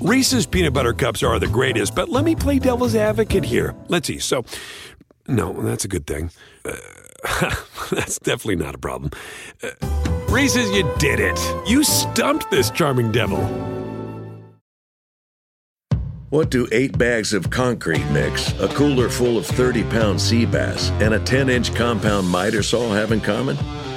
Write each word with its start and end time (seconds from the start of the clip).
Reese's 0.00 0.46
peanut 0.46 0.72
butter 0.72 0.92
cups 0.92 1.24
are 1.24 1.40
the 1.40 1.48
greatest, 1.48 1.94
but 1.96 2.08
let 2.08 2.24
me 2.24 2.36
play 2.36 2.60
devil's 2.60 2.94
advocate 2.94 3.44
here. 3.44 3.74
Let's 3.88 4.06
see. 4.06 4.20
So, 4.20 4.44
no, 5.26 5.52
that's 5.62 5.84
a 5.84 5.88
good 5.88 6.06
thing. 6.06 6.30
Uh, 6.64 6.76
that's 7.90 8.20
definitely 8.20 8.56
not 8.56 8.76
a 8.76 8.78
problem. 8.78 9.10
Uh, 9.60 9.70
Reese's, 10.28 10.70
you 10.70 10.88
did 10.98 11.18
it. 11.18 11.38
You 11.68 11.82
stumped 11.82 12.48
this 12.48 12.70
charming 12.70 13.10
devil. 13.10 13.38
What 16.30 16.50
do 16.50 16.68
eight 16.70 16.96
bags 16.96 17.32
of 17.32 17.50
concrete 17.50 18.04
mix, 18.10 18.52
a 18.60 18.68
cooler 18.68 19.08
full 19.08 19.36
of 19.36 19.46
30 19.46 19.82
pound 19.84 20.20
sea 20.20 20.44
bass, 20.44 20.90
and 21.00 21.14
a 21.14 21.18
10 21.18 21.48
inch 21.48 21.74
compound 21.74 22.28
miter 22.28 22.62
saw 22.62 22.92
have 22.92 23.10
in 23.10 23.20
common? 23.20 23.56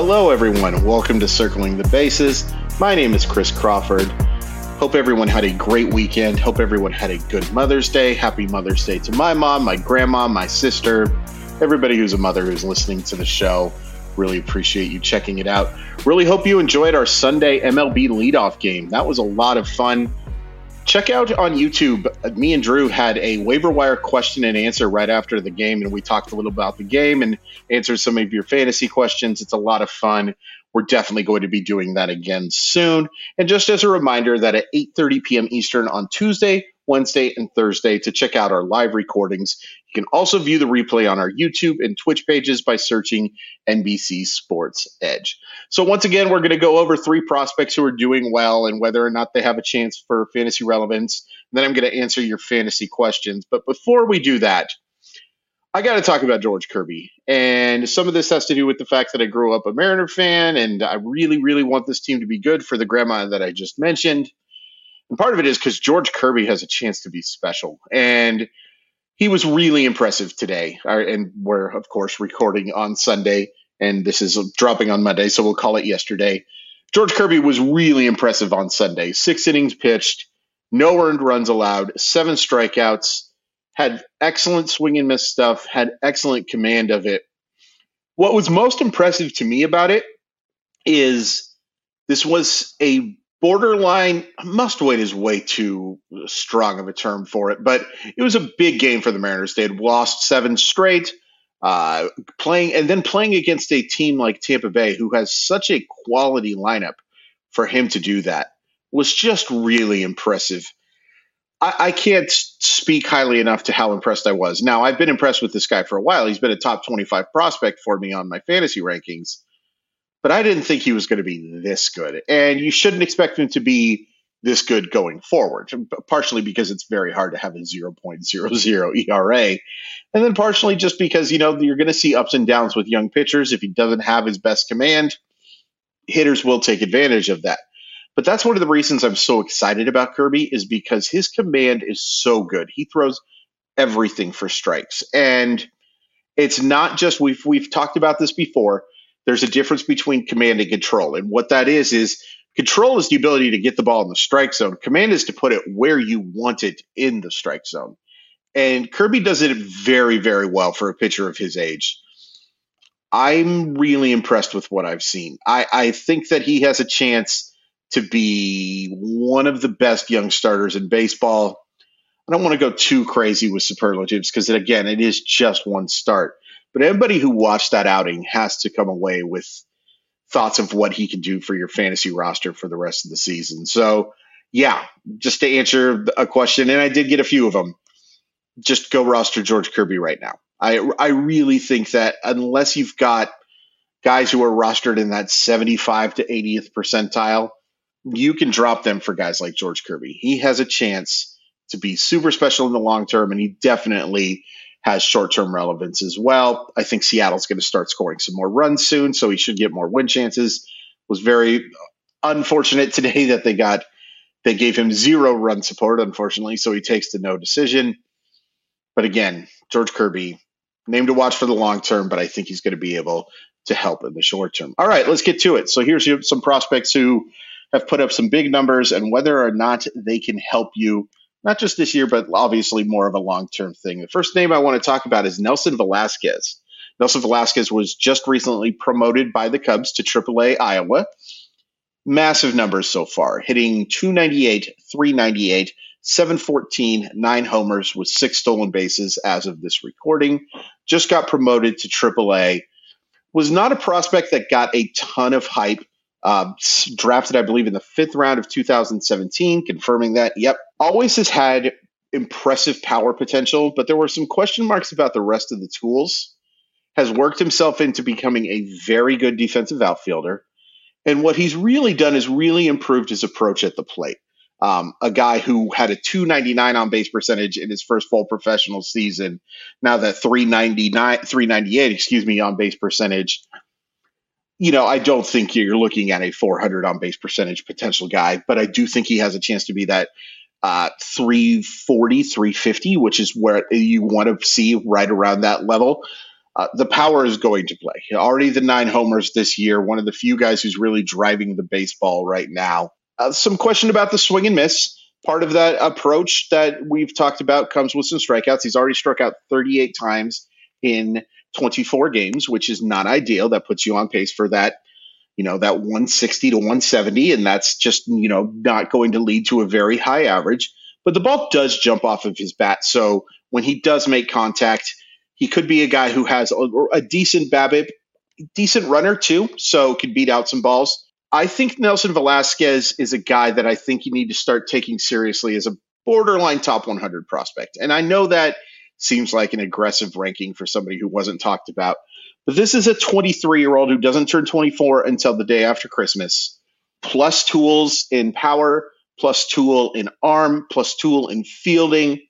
Hello, 0.00 0.30
everyone. 0.30 0.84
Welcome 0.84 1.18
to 1.18 1.26
Circling 1.26 1.76
the 1.76 1.88
Bases. 1.88 2.54
My 2.78 2.94
name 2.94 3.14
is 3.14 3.26
Chris 3.26 3.50
Crawford. 3.50 4.06
Hope 4.78 4.94
everyone 4.94 5.26
had 5.26 5.42
a 5.42 5.52
great 5.52 5.92
weekend. 5.92 6.38
Hope 6.38 6.60
everyone 6.60 6.92
had 6.92 7.10
a 7.10 7.18
good 7.18 7.52
Mother's 7.52 7.88
Day. 7.88 8.14
Happy 8.14 8.46
Mother's 8.46 8.86
Day 8.86 9.00
to 9.00 9.10
my 9.10 9.34
mom, 9.34 9.64
my 9.64 9.74
grandma, 9.74 10.28
my 10.28 10.46
sister, 10.46 11.10
everybody 11.60 11.96
who's 11.96 12.12
a 12.12 12.16
mother 12.16 12.44
who's 12.44 12.62
listening 12.62 13.02
to 13.02 13.16
the 13.16 13.24
show. 13.24 13.72
Really 14.16 14.38
appreciate 14.38 14.92
you 14.92 15.00
checking 15.00 15.40
it 15.40 15.48
out. 15.48 15.72
Really 16.06 16.24
hope 16.24 16.46
you 16.46 16.60
enjoyed 16.60 16.94
our 16.94 17.04
Sunday 17.04 17.58
MLB 17.58 18.08
leadoff 18.08 18.60
game. 18.60 18.90
That 18.90 19.04
was 19.04 19.18
a 19.18 19.24
lot 19.24 19.56
of 19.56 19.66
fun 19.68 20.14
check 20.88 21.10
out 21.10 21.30
on 21.32 21.52
YouTube. 21.52 22.08
Me 22.36 22.54
and 22.54 22.62
Drew 22.62 22.88
had 22.88 23.18
a 23.18 23.38
waiver 23.38 23.70
wire 23.70 23.94
question 23.94 24.42
and 24.42 24.56
answer 24.56 24.88
right 24.88 25.10
after 25.10 25.38
the 25.38 25.50
game, 25.50 25.82
and 25.82 25.92
we 25.92 26.00
talked 26.00 26.32
a 26.32 26.34
little 26.34 26.50
about 26.50 26.78
the 26.78 26.84
game 26.84 27.22
and 27.22 27.38
answered 27.70 27.98
some 27.98 28.16
of 28.16 28.32
your 28.32 28.42
fantasy 28.42 28.88
questions. 28.88 29.42
It's 29.42 29.52
a 29.52 29.58
lot 29.58 29.82
of 29.82 29.90
fun. 29.90 30.34
We're 30.72 30.82
definitely 30.82 31.24
going 31.24 31.42
to 31.42 31.48
be 31.48 31.60
doing 31.60 31.94
that 31.94 32.08
again 32.08 32.48
soon. 32.50 33.08
And 33.36 33.48
just 33.48 33.68
as 33.68 33.84
a 33.84 33.88
reminder, 33.88 34.38
that 34.38 34.54
at 34.54 34.64
8:30 34.74 35.22
p.m. 35.22 35.48
Eastern 35.50 35.88
on 35.88 36.08
Tuesday, 36.10 36.64
Wednesday, 36.86 37.34
and 37.36 37.50
Thursday 37.54 37.98
to 38.00 38.10
check 38.10 38.34
out 38.34 38.50
our 38.50 38.64
live 38.64 38.94
recordings. 38.94 39.62
You 39.94 40.02
can 40.02 40.08
also 40.12 40.38
view 40.38 40.58
the 40.58 40.66
replay 40.66 41.10
on 41.10 41.18
our 41.18 41.30
YouTube 41.30 41.76
and 41.80 41.96
Twitch 41.96 42.26
pages 42.26 42.62
by 42.62 42.76
searching 42.76 43.30
NBC 43.68 44.26
Sports 44.26 44.86
Edge. 45.00 45.38
So, 45.70 45.82
once 45.82 46.04
again, 46.04 46.28
we're 46.28 46.40
going 46.40 46.50
to 46.50 46.58
go 46.58 46.78
over 46.78 46.96
three 46.96 47.22
prospects 47.22 47.74
who 47.74 47.84
are 47.84 47.92
doing 47.92 48.30
well 48.30 48.66
and 48.66 48.80
whether 48.80 49.04
or 49.04 49.10
not 49.10 49.32
they 49.32 49.42
have 49.42 49.56
a 49.56 49.62
chance 49.62 50.02
for 50.06 50.28
fantasy 50.34 50.64
relevance. 50.64 51.26
And 51.50 51.58
then 51.58 51.64
I'm 51.64 51.72
going 51.72 51.90
to 51.90 51.96
answer 51.96 52.20
your 52.20 52.38
fantasy 52.38 52.86
questions. 52.86 53.46
But 53.50 53.64
before 53.66 54.06
we 54.06 54.18
do 54.18 54.38
that, 54.40 54.70
I 55.72 55.82
got 55.82 55.96
to 55.96 56.02
talk 56.02 56.22
about 56.22 56.40
George 56.40 56.68
Kirby. 56.68 57.10
And 57.26 57.88
some 57.88 58.08
of 58.08 58.14
this 58.14 58.30
has 58.30 58.46
to 58.46 58.54
do 58.54 58.66
with 58.66 58.78
the 58.78 58.86
fact 58.86 59.12
that 59.12 59.22
I 59.22 59.26
grew 59.26 59.54
up 59.54 59.66
a 59.66 59.72
Mariner 59.72 60.08
fan 60.08 60.56
and 60.56 60.82
I 60.82 60.94
really, 60.94 61.42
really 61.42 61.62
want 61.62 61.86
this 61.86 62.00
team 62.00 62.20
to 62.20 62.26
be 62.26 62.40
good 62.40 62.64
for 62.64 62.76
the 62.76 62.86
grandma 62.86 63.26
that 63.26 63.42
I 63.42 63.52
just 63.52 63.78
mentioned. 63.78 64.30
And 65.10 65.18
part 65.18 65.34
of 65.34 65.40
it 65.40 65.46
is 65.46 65.58
because 65.58 65.78
George 65.78 66.12
Kirby 66.12 66.46
has 66.46 66.62
a 66.62 66.66
chance 66.66 67.02
to 67.02 67.10
be 67.10 67.22
special. 67.22 67.78
And 67.92 68.48
he 69.18 69.28
was 69.28 69.44
really 69.44 69.84
impressive 69.84 70.34
today. 70.34 70.78
And 70.84 71.32
we're, 71.36 71.68
of 71.68 71.88
course, 71.88 72.20
recording 72.20 72.72
on 72.72 72.94
Sunday, 72.94 73.50
and 73.80 74.04
this 74.04 74.22
is 74.22 74.38
dropping 74.56 74.90
on 74.90 75.02
Monday, 75.02 75.28
so 75.28 75.42
we'll 75.42 75.56
call 75.56 75.76
it 75.76 75.84
yesterday. 75.84 76.46
George 76.94 77.12
Kirby 77.12 77.40
was 77.40 77.60
really 77.60 78.06
impressive 78.06 78.52
on 78.52 78.70
Sunday. 78.70 79.12
Six 79.12 79.46
innings 79.48 79.74
pitched, 79.74 80.26
no 80.70 80.98
earned 81.04 81.20
runs 81.20 81.48
allowed, 81.48 82.00
seven 82.00 82.36
strikeouts, 82.36 83.24
had 83.74 84.04
excellent 84.20 84.70
swing 84.70 84.98
and 84.98 85.08
miss 85.08 85.28
stuff, 85.28 85.66
had 85.66 85.92
excellent 86.00 86.48
command 86.48 86.90
of 86.90 87.04
it. 87.04 87.22
What 88.14 88.34
was 88.34 88.48
most 88.48 88.80
impressive 88.80 89.34
to 89.34 89.44
me 89.44 89.64
about 89.64 89.90
it 89.90 90.04
is 90.86 91.52
this 92.06 92.24
was 92.24 92.74
a 92.80 93.17
borderline 93.40 94.26
must 94.44 94.80
wait 94.80 95.00
is 95.00 95.14
way 95.14 95.40
too 95.40 95.98
strong 96.26 96.80
of 96.80 96.88
a 96.88 96.92
term 96.92 97.26
for 97.26 97.50
it, 97.50 97.62
but 97.62 97.86
it 98.16 98.22
was 98.22 98.34
a 98.34 98.48
big 98.58 98.80
game 98.80 99.00
for 99.00 99.12
the 99.12 99.18
Mariners. 99.18 99.54
They 99.54 99.62
had 99.62 99.80
lost 99.80 100.26
seven 100.26 100.56
straight, 100.56 101.12
uh, 101.62 102.08
playing 102.38 102.74
and 102.74 102.88
then 102.88 103.02
playing 103.02 103.34
against 103.34 103.72
a 103.72 103.82
team 103.82 104.18
like 104.18 104.40
Tampa 104.40 104.70
Bay, 104.70 104.96
who 104.96 105.14
has 105.14 105.32
such 105.34 105.70
a 105.70 105.84
quality 106.06 106.54
lineup. 106.54 106.94
For 107.50 107.66
him 107.66 107.88
to 107.88 107.98
do 107.98 108.22
that 108.22 108.48
was 108.92 109.12
just 109.12 109.50
really 109.50 110.02
impressive. 110.02 110.66
I, 111.60 111.74
I 111.78 111.92
can't 111.92 112.30
speak 112.30 113.06
highly 113.06 113.40
enough 113.40 113.64
to 113.64 113.72
how 113.72 113.92
impressed 113.94 114.26
I 114.26 114.32
was. 114.32 114.62
Now, 114.62 114.84
I've 114.84 114.98
been 114.98 115.08
impressed 115.08 115.42
with 115.42 115.52
this 115.52 115.66
guy 115.66 115.82
for 115.82 115.96
a 115.96 116.02
while. 116.02 116.26
He's 116.26 116.38
been 116.38 116.50
a 116.50 116.56
top 116.56 116.86
25 116.86 117.32
prospect 117.32 117.80
for 117.82 117.98
me 117.98 118.12
on 118.12 118.28
my 118.28 118.40
fantasy 118.40 118.80
rankings 118.80 119.38
but 120.22 120.32
I 120.32 120.42
didn't 120.42 120.64
think 120.64 120.82
he 120.82 120.92
was 120.92 121.06
going 121.06 121.18
to 121.18 121.24
be 121.24 121.60
this 121.62 121.90
good. 121.90 122.22
And 122.28 122.60
you 122.60 122.70
shouldn't 122.70 123.02
expect 123.02 123.38
him 123.38 123.48
to 123.50 123.60
be 123.60 124.08
this 124.42 124.62
good 124.62 124.90
going 124.90 125.20
forward, 125.20 125.70
partially 126.08 126.42
because 126.42 126.70
it's 126.70 126.86
very 126.88 127.12
hard 127.12 127.32
to 127.32 127.38
have 127.38 127.56
a 127.56 127.60
0.00 127.60 129.08
ERA. 129.08 129.58
And 130.14 130.24
then 130.24 130.34
partially 130.34 130.76
just 130.76 130.98
because, 130.98 131.32
you 131.32 131.38
know, 131.38 131.60
you're 131.60 131.76
going 131.76 131.88
to 131.88 131.94
see 131.94 132.14
ups 132.14 132.34
and 132.34 132.46
downs 132.46 132.76
with 132.76 132.86
young 132.86 133.10
pitchers. 133.10 133.52
If 133.52 133.60
he 133.60 133.68
doesn't 133.68 134.00
have 134.00 134.26
his 134.26 134.38
best 134.38 134.68
command, 134.68 135.16
hitters 136.06 136.44
will 136.44 136.60
take 136.60 136.82
advantage 136.82 137.28
of 137.28 137.42
that. 137.42 137.58
But 138.14 138.24
that's 138.24 138.44
one 138.44 138.56
of 138.56 138.60
the 138.60 138.66
reasons 138.66 139.04
I'm 139.04 139.16
so 139.16 139.40
excited 139.40 139.86
about 139.86 140.14
Kirby 140.14 140.44
is 140.44 140.66
because 140.66 141.08
his 141.08 141.28
command 141.28 141.84
is 141.86 142.02
so 142.02 142.42
good. 142.42 142.68
He 142.72 142.84
throws 142.84 143.20
everything 143.76 144.32
for 144.32 144.48
strikes. 144.48 145.04
And 145.14 145.64
it's 146.36 146.60
not 146.60 146.98
just 146.98 147.20
we've 147.20 147.44
we've 147.44 147.70
talked 147.70 147.96
about 147.96 148.18
this 148.18 148.32
before 148.32 148.84
there's 149.26 149.42
a 149.42 149.48
difference 149.48 149.82
between 149.82 150.26
command 150.26 150.60
and 150.60 150.70
control. 150.70 151.14
And 151.14 151.28
what 151.28 151.50
that 151.50 151.68
is, 151.68 151.92
is 151.92 152.22
control 152.56 152.98
is 152.98 153.08
the 153.08 153.16
ability 153.16 153.52
to 153.52 153.58
get 153.58 153.76
the 153.76 153.82
ball 153.82 154.02
in 154.02 154.08
the 154.08 154.16
strike 154.16 154.54
zone. 154.54 154.76
Command 154.82 155.12
is 155.12 155.24
to 155.24 155.32
put 155.32 155.52
it 155.52 155.62
where 155.66 155.98
you 155.98 156.20
want 156.20 156.62
it 156.62 156.82
in 156.96 157.20
the 157.20 157.30
strike 157.30 157.66
zone. 157.66 157.96
And 158.54 158.90
Kirby 158.90 159.20
does 159.20 159.42
it 159.42 159.56
very, 159.56 160.18
very 160.18 160.46
well 160.46 160.72
for 160.72 160.88
a 160.88 160.94
pitcher 160.94 161.28
of 161.28 161.36
his 161.36 161.56
age. 161.56 162.00
I'm 163.12 163.74
really 163.74 164.12
impressed 164.12 164.54
with 164.54 164.70
what 164.70 164.84
I've 164.84 165.02
seen. 165.02 165.38
I, 165.46 165.66
I 165.72 165.90
think 165.92 166.28
that 166.28 166.42
he 166.42 166.62
has 166.62 166.80
a 166.80 166.84
chance 166.84 167.54
to 167.92 168.02
be 168.02 168.94
one 168.98 169.46
of 169.46 169.60
the 169.60 169.68
best 169.68 170.10
young 170.10 170.30
starters 170.30 170.76
in 170.76 170.88
baseball. 170.88 171.64
I 172.28 172.32
don't 172.32 172.42
want 172.42 172.52
to 172.52 172.58
go 172.58 172.70
too 172.70 173.06
crazy 173.06 173.50
with 173.50 173.62
superlatives 173.62 174.30
because, 174.30 174.50
again, 174.50 174.86
it 174.86 175.00
is 175.00 175.22
just 175.22 175.66
one 175.66 175.88
start. 175.88 176.34
But 176.72 176.82
everybody 176.82 177.18
who 177.18 177.30
watched 177.30 177.72
that 177.72 177.86
outing 177.86 178.24
has 178.30 178.58
to 178.58 178.70
come 178.70 178.88
away 178.88 179.22
with 179.22 179.46
thoughts 180.32 180.58
of 180.58 180.74
what 180.74 180.92
he 180.92 181.08
can 181.08 181.20
do 181.20 181.40
for 181.40 181.54
your 181.54 181.68
fantasy 181.68 182.12
roster 182.12 182.52
for 182.52 182.68
the 182.68 182.76
rest 182.76 183.06
of 183.06 183.10
the 183.10 183.16
season. 183.16 183.66
So, 183.66 184.12
yeah, 184.52 184.84
just 185.18 185.40
to 185.40 185.56
answer 185.58 186.06
a 186.16 186.26
question, 186.26 186.70
and 186.70 186.80
I 186.80 186.88
did 186.88 187.08
get 187.08 187.20
a 187.20 187.24
few 187.24 187.46
of 187.46 187.52
them. 187.52 187.74
Just 188.60 188.90
go 188.90 189.04
roster 189.04 189.42
George 189.42 189.72
Kirby 189.72 189.98
right 189.98 190.18
now. 190.20 190.38
I 190.60 190.78
I 190.98 191.08
really 191.08 191.58
think 191.58 191.92
that 191.92 192.16
unless 192.24 192.76
you've 192.76 192.96
got 192.96 193.30
guys 194.04 194.30
who 194.30 194.42
are 194.42 194.50
rostered 194.50 194.98
in 194.98 195.10
that 195.10 195.30
75 195.30 196.14
to 196.14 196.26
80th 196.26 196.72
percentile, 196.72 197.50
you 198.04 198.34
can 198.34 198.50
drop 198.50 198.82
them 198.82 199.00
for 199.00 199.14
guys 199.14 199.40
like 199.40 199.54
George 199.54 199.84
Kirby. 199.84 200.12
He 200.12 200.38
has 200.38 200.60
a 200.60 200.64
chance 200.64 201.36
to 201.70 201.78
be 201.78 201.96
super 201.96 202.30
special 202.30 202.66
in 202.66 202.72
the 202.72 202.78
long 202.80 203.06
term, 203.06 203.30
and 203.30 203.40
he 203.40 203.48
definitely 203.48 204.44
has 204.82 205.02
short 205.02 205.32
term 205.32 205.54
relevance 205.54 206.02
as 206.02 206.18
well. 206.18 206.72
I 206.76 206.82
think 206.82 207.02
Seattle's 207.02 207.46
going 207.46 207.58
to 207.58 207.64
start 207.64 207.90
scoring 207.90 208.18
some 208.18 208.34
more 208.34 208.48
runs 208.48 208.86
soon, 208.86 209.12
so 209.14 209.30
he 209.30 209.36
should 209.36 209.56
get 209.56 209.72
more 209.72 209.88
win 209.88 210.06
chances. 210.06 210.68
Was 211.08 211.20
very 211.20 211.70
unfortunate 212.22 212.92
today 212.92 213.26
that 213.26 213.44
they 213.44 213.54
got 213.54 213.84
they 214.44 214.54
gave 214.54 214.76
him 214.76 214.92
zero 214.92 215.32
run 215.32 215.62
support, 215.62 216.00
unfortunately, 216.00 216.56
so 216.56 216.72
he 216.72 216.80
takes 216.80 217.12
the 217.12 217.18
no 217.18 217.36
decision. 217.36 217.96
But 218.94 219.04
again, 219.04 219.48
George 219.70 219.92
Kirby, 219.92 220.40
name 220.86 221.06
to 221.06 221.14
watch 221.14 221.36
for 221.36 221.46
the 221.46 221.54
long 221.54 221.80
term, 221.80 222.08
but 222.08 222.18
I 222.18 222.26
think 222.26 222.48
he's 222.48 222.60
going 222.60 222.72
to 222.72 222.78
be 222.78 222.96
able 222.96 223.28
to 223.66 223.74
help 223.74 224.04
in 224.04 224.14
the 224.14 224.22
short 224.22 224.54
term. 224.54 224.74
All 224.78 224.88
right, 224.88 225.06
let's 225.06 225.22
get 225.22 225.40
to 225.42 225.56
it. 225.56 225.68
So 225.68 225.82
here's 225.82 226.08
some 226.28 226.40
prospects 226.40 226.92
who 226.92 227.30
have 227.72 227.86
put 227.86 228.00
up 228.00 228.12
some 228.12 228.28
big 228.28 228.50
numbers 228.50 228.92
and 228.92 229.12
whether 229.12 229.44
or 229.44 229.52
not 229.52 229.86
they 229.94 230.18
can 230.18 230.38
help 230.38 230.70
you 230.74 231.08
not 231.44 231.58
just 231.58 231.76
this 231.76 231.94
year, 231.94 232.06
but 232.06 232.26
obviously 232.32 232.84
more 232.84 233.06
of 233.06 233.14
a 233.14 233.20
long 233.20 233.48
term 233.48 233.74
thing. 233.74 234.00
The 234.00 234.08
first 234.08 234.34
name 234.34 234.52
I 234.52 234.58
want 234.58 234.82
to 234.82 234.86
talk 234.86 235.06
about 235.06 235.26
is 235.26 235.38
Nelson 235.38 235.76
Velazquez. 235.76 236.60
Nelson 237.00 237.20
Velazquez 237.20 237.70
was 237.70 237.94
just 237.94 238.26
recently 238.26 238.72
promoted 238.72 239.32
by 239.32 239.48
the 239.48 239.58
Cubs 239.58 239.92
to 239.92 240.02
AAA 240.02 240.56
Iowa. 240.60 241.06
Massive 242.04 242.54
numbers 242.54 242.88
so 242.88 243.04
far, 243.04 243.38
hitting 243.38 243.86
298, 243.86 244.74
398, 244.90 245.72
714, 246.00 247.10
nine 247.14 247.44
homers 247.44 247.94
with 247.94 248.08
six 248.08 248.38
stolen 248.38 248.70
bases 248.70 249.18
as 249.18 249.46
of 249.46 249.60
this 249.60 249.84
recording. 249.84 250.46
Just 250.86 251.10
got 251.10 251.28
promoted 251.28 251.78
to 251.78 251.88
AAA. 251.88 252.62
Was 253.34 253.50
not 253.50 253.72
a 253.72 253.76
prospect 253.76 254.30
that 254.30 254.50
got 254.50 254.74
a 254.74 254.90
ton 254.96 255.34
of 255.34 255.46
hype. 255.46 255.84
Uh, 256.22 256.52
drafted, 256.96 257.36
I 257.36 257.42
believe, 257.42 257.66
in 257.66 257.72
the 257.72 257.80
fifth 257.80 258.14
round 258.14 258.38
of 258.38 258.48
2017, 258.48 259.66
confirming 259.66 260.14
that. 260.14 260.32
Yep, 260.36 260.58
always 260.80 261.16
has 261.16 261.28
had 261.28 261.74
impressive 262.12 262.82
power 262.82 263.12
potential, 263.12 263.72
but 263.74 263.86
there 263.86 263.96
were 263.96 264.08
some 264.08 264.26
question 264.26 264.66
marks 264.66 264.92
about 264.92 265.14
the 265.14 265.20
rest 265.20 265.52
of 265.52 265.60
the 265.60 265.68
tools. 265.68 266.34
Has 266.96 267.12
worked 267.12 267.38
himself 267.38 267.80
into 267.80 268.02
becoming 268.02 268.46
a 268.46 268.68
very 268.84 269.16
good 269.16 269.36
defensive 269.36 269.80
outfielder. 269.80 270.42
And 271.06 271.22
what 271.22 271.36
he's 271.36 271.54
really 271.54 271.94
done 271.94 272.16
is 272.16 272.28
really 272.28 272.66
improved 272.66 273.10
his 273.10 273.22
approach 273.22 273.62
at 273.62 273.76
the 273.76 273.84
plate. 273.84 274.18
Um, 274.60 274.94
a 275.00 275.10
guy 275.10 275.38
who 275.38 275.70
had 275.72 275.90
a 275.90 275.96
299 275.96 276.74
on 276.74 276.90
base 276.90 277.08
percentage 277.08 277.56
in 277.56 277.70
his 277.70 277.82
first 277.82 278.08
full 278.10 278.24
professional 278.24 278.82
season. 278.82 279.40
Now 279.80 279.98
that 279.98 280.16
399, 280.16 281.20
398, 281.20 281.92
excuse 281.92 282.26
me, 282.26 282.40
on 282.40 282.56
base 282.56 282.74
percentage. 282.74 283.44
You 284.58 284.72
know, 284.72 284.86
I 284.86 284.98
don't 284.98 285.26
think 285.26 285.54
you're 285.54 285.76
looking 285.76 286.10
at 286.10 286.22
a 286.22 286.32
400 286.32 286.84
on 286.84 286.98
base 286.98 287.16
percentage 287.16 287.64
potential 287.64 288.08
guy, 288.08 288.42
but 288.46 288.58
I 288.58 288.66
do 288.66 288.86
think 288.86 289.06
he 289.06 289.18
has 289.18 289.34
a 289.34 289.40
chance 289.40 289.66
to 289.66 289.72
be 289.72 289.86
that 289.86 290.08
uh, 290.62 290.90
340, 291.00 292.22
350, 292.24 292.96
which 292.96 293.20
is 293.20 293.32
where 293.32 293.64
you 293.70 294.02
want 294.02 294.40
to 294.40 294.46
see 294.46 294.74
right 294.74 295.08
around 295.08 295.42
that 295.42 295.64
level. 295.64 296.02
Uh, 296.56 296.66
the 296.74 296.86
power 296.86 297.24
is 297.24 297.36
going 297.36 297.66
to 297.68 297.76
play. 297.76 298.02
Already 298.12 298.50
the 298.50 298.60
nine 298.60 298.88
homers 298.88 299.32
this 299.32 299.58
year, 299.58 299.80
one 299.80 300.00
of 300.00 300.04
the 300.04 300.12
few 300.12 300.36
guys 300.36 300.60
who's 300.60 300.76
really 300.76 301.04
driving 301.04 301.54
the 301.54 301.62
baseball 301.62 302.26
right 302.26 302.48
now. 302.50 302.90
Uh, 303.16 303.30
some 303.30 303.56
question 303.56 303.90
about 303.90 304.10
the 304.10 304.18
swing 304.18 304.46
and 304.46 304.56
miss. 304.56 304.96
Part 305.24 305.44
of 305.44 305.52
that 305.52 305.76
approach 305.80 306.48
that 306.50 306.78
we've 306.88 307.14
talked 307.14 307.40
about 307.40 307.70
comes 307.70 307.94
with 307.94 308.06
some 308.06 308.18
strikeouts. 308.18 308.62
He's 308.62 308.76
already 308.76 308.94
struck 308.94 309.20
out 309.20 309.34
38 309.50 309.94
times 309.98 310.48
in 310.82 311.22
24 311.58 312.10
games, 312.10 312.48
which 312.48 312.70
is 312.70 312.82
not 312.82 313.06
ideal. 313.06 313.50
That 313.50 313.66
puts 313.66 313.84
you 313.84 313.96
on 313.96 314.08
pace 314.08 314.32
for 314.32 314.48
that, 314.50 314.76
you 315.36 315.44
know, 315.44 315.58
that 315.58 315.76
160 315.76 316.50
to 316.50 316.56
170, 316.56 317.32
and 317.32 317.46
that's 317.46 317.76
just, 317.76 318.06
you 318.06 318.28
know, 318.28 318.52
not 318.54 318.90
going 318.90 319.12
to 319.12 319.18
lead 319.18 319.46
to 319.48 319.60
a 319.60 319.66
very 319.66 319.98
high 319.98 320.24
average. 320.24 320.72
But 321.04 321.14
the 321.14 321.20
ball 321.20 321.48
does 321.50 321.78
jump 321.78 322.04
off 322.04 322.24
of 322.24 322.36
his 322.36 322.52
bat. 322.52 322.84
So 322.84 323.26
when 323.50 323.64
he 323.64 323.80
does 323.80 324.08
make 324.08 324.28
contact, 324.28 324.94
he 325.34 325.48
could 325.48 325.68
be 325.68 325.82
a 325.82 325.86
guy 325.86 326.10
who 326.10 326.24
has 326.24 326.52
a, 326.52 326.68
a 326.92 327.00
decent 327.00 327.52
BABIP, 327.52 327.88
decent 328.54 328.86
runner 328.86 329.16
too, 329.16 329.48
so 329.56 329.94
could 329.94 330.14
beat 330.14 330.28
out 330.28 330.48
some 330.48 330.62
balls. 330.62 331.04
I 331.30 331.46
think 331.46 331.78
Nelson 331.78 332.12
Velazquez 332.12 332.94
is 332.98 333.12
a 333.12 333.18
guy 333.18 333.50
that 333.50 333.66
I 333.66 333.74
think 333.74 334.06
you 334.06 334.12
need 334.12 334.28
to 334.28 334.34
start 334.34 334.66
taking 334.68 334.98
seriously 334.98 335.56
as 335.56 335.66
a 335.66 335.76
borderline 336.06 336.60
top 336.60 336.86
100 336.86 337.28
prospect. 337.28 337.76
And 337.80 337.92
I 337.92 338.00
know 338.00 338.28
that 338.28 338.56
seems 338.98 339.32
like 339.32 339.54
an 339.54 339.60
aggressive 339.60 340.16
ranking 340.16 340.54
for 340.54 340.66
somebody 340.66 340.98
who 340.98 341.08
wasn't 341.08 341.40
talked 341.40 341.68
about, 341.68 341.96
but 342.46 342.56
this 342.56 342.74
is 342.74 342.86
a 342.86 342.94
23 342.94 343.60
year 343.60 343.76
old 343.76 343.90
who 343.90 343.98
doesn't 343.98 344.26
turn 344.26 344.44
24 344.44 345.02
until 345.06 345.36
the 345.36 345.44
day 345.44 345.64
after 345.64 345.88
Christmas, 345.88 346.58
plus 347.02 347.44
tools 347.44 348.06
in 348.10 348.32
power, 348.32 348.90
plus 349.18 349.46
tool 349.46 349.92
in 349.92 350.08
arm, 350.22 350.66
plus 350.70 350.96
tool 350.96 351.28
in 351.28 351.44
fielding. 351.44 352.20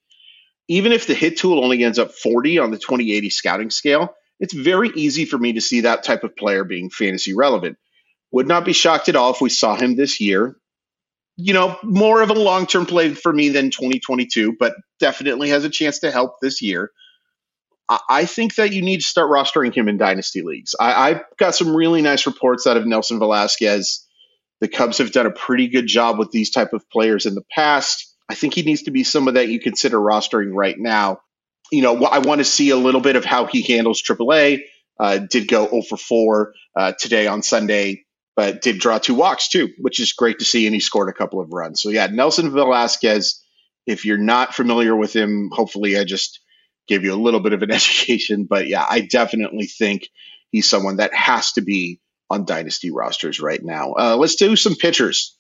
Even 0.69 0.93
if 0.93 1.06
the 1.06 1.15
hit 1.15 1.38
tool 1.38 1.62
only 1.62 1.82
ends 1.82 1.99
up 1.99 2.12
40 2.12 2.59
on 2.59 2.70
the 2.70 2.79
2080 2.79 3.31
scouting 3.31 3.70
scale, 3.70 4.15
it's 4.41 4.53
very 4.53 4.91
easy 4.91 5.25
for 5.25 5.38
me 5.38 5.55
to 5.55 5.61
see 5.61 5.82
that 5.82 6.05
type 6.05 6.25
of 6.25 6.37
player 6.37 6.65
being 6.65 6.91
fantasy 6.91 7.35
relevant. 7.35 7.79
Would 8.31 8.47
not 8.47 8.65
be 8.65 8.73
shocked 8.73 9.09
at 9.09 9.17
all 9.17 9.32
if 9.32 9.41
we 9.41 9.49
saw 9.49 9.76
him 9.76 9.97
this 9.97 10.20
year. 10.20 10.56
You 11.40 11.55
know, 11.55 11.79
more 11.85 12.20
of 12.20 12.31
a 12.31 12.35
long 12.35 12.67
term 12.67 12.85
play 12.85 13.14
for 13.14 13.32
me 13.32 13.49
than 13.49 13.70
2022, 13.70 14.56
but 14.58 14.75
definitely 14.99 15.50
has 15.50 15.64
a 15.64 15.70
chance 15.70 16.00
to 16.00 16.11
help 16.11 16.40
this 16.43 16.61
year. 16.61 16.90
I 17.88 18.26
think 18.26 18.56
that 18.56 18.73
you 18.73 18.82
need 18.82 19.00
to 19.00 19.06
start 19.06 19.31
rostering 19.31 19.75
him 19.75 19.88
in 19.88 19.96
dynasty 19.96 20.43
leagues. 20.43 20.75
I, 20.79 21.08
have 21.08 21.25
got 21.38 21.55
some 21.55 21.75
really 21.75 22.02
nice 22.02 22.26
reports 22.26 22.67
out 22.67 22.76
of 22.76 22.87
Nelson 22.87 23.19
Velazquez. 23.19 24.05
The 24.61 24.69
Cubs 24.69 24.99
have 24.99 25.12
done 25.12 25.25
a 25.25 25.31
pretty 25.31 25.69
good 25.69 25.87
job 25.87 26.19
with 26.19 26.31
these 26.31 26.50
type 26.50 26.75
of 26.75 26.88
players 26.90 27.25
in 27.25 27.35
the 27.35 27.44
past. 27.50 28.14
I 28.29 28.34
think 28.34 28.52
he 28.52 28.62
needs 28.62 28.82
to 28.82 28.91
be 28.91 29.05
someone 29.05 29.34
that 29.34 29.49
you 29.49 29.58
consider 29.58 29.96
rostering 29.96 30.52
right 30.52 30.79
now. 30.79 31.20
You 31.73 31.81
know, 31.81 32.05
I 32.05 32.19
want 32.19 32.41
to 32.41 32.44
see 32.44 32.70
a 32.70 32.76
little 32.76 33.00
bit 33.00 33.17
of 33.17 33.25
how 33.25 33.46
he 33.46 33.62
handles 33.62 34.02
AAA. 34.02 34.64
Uh, 35.00 35.19
did 35.19 35.49
go 35.49 35.67
0 35.69 35.82
for 35.82 35.96
4 35.96 36.52
uh, 36.76 36.93
today 36.99 37.26
on 37.26 37.43
Sunday 37.43 38.05
but 38.38 38.62
did 38.62 38.79
draw 38.79 38.99
two 38.99 39.17
walks 39.17 39.49
too, 39.49 39.70
which 39.79 39.99
is 39.99 40.12
great 40.12 40.38
to 40.38 40.44
see. 40.44 40.64
And 40.64 40.73
he 40.73 40.79
scored 40.79 41.08
a 41.08 41.12
couple 41.12 41.40
of 41.40 41.52
runs. 41.52 41.82
So 41.82 41.88
yeah, 41.88 42.06
Nelson 42.06 42.52
Velazquez. 42.52 43.43
If 43.85 44.05
you're 44.05 44.17
not 44.17 44.55
familiar 44.55 44.94
with 44.94 45.12
him, 45.12 45.50
hopefully 45.52 45.99
I 45.99 46.05
just 46.05 46.38
gave 46.87 47.02
you 47.02 47.12
a 47.12 47.17
little 47.17 47.40
bit 47.40 47.52
of 47.52 47.62
an 47.62 47.70
education. 47.73 48.44
But 48.44 48.69
yeah, 48.69 48.87
I 48.88 49.00
definitely 49.00 49.67
think 49.67 50.08
he's 50.52 50.70
someone 50.70 50.99
that 50.99 51.12
has 51.12 51.50
to 51.55 51.62
be 51.62 52.00
on 52.31 52.44
dynasty 52.44 52.93
rosters 52.93 53.40
right 53.40 53.61
now. 53.61 53.94
Uh, 53.94 54.17
let's 54.17 54.37
do 54.37 54.55
some 54.55 54.76
pitchers. 54.76 55.37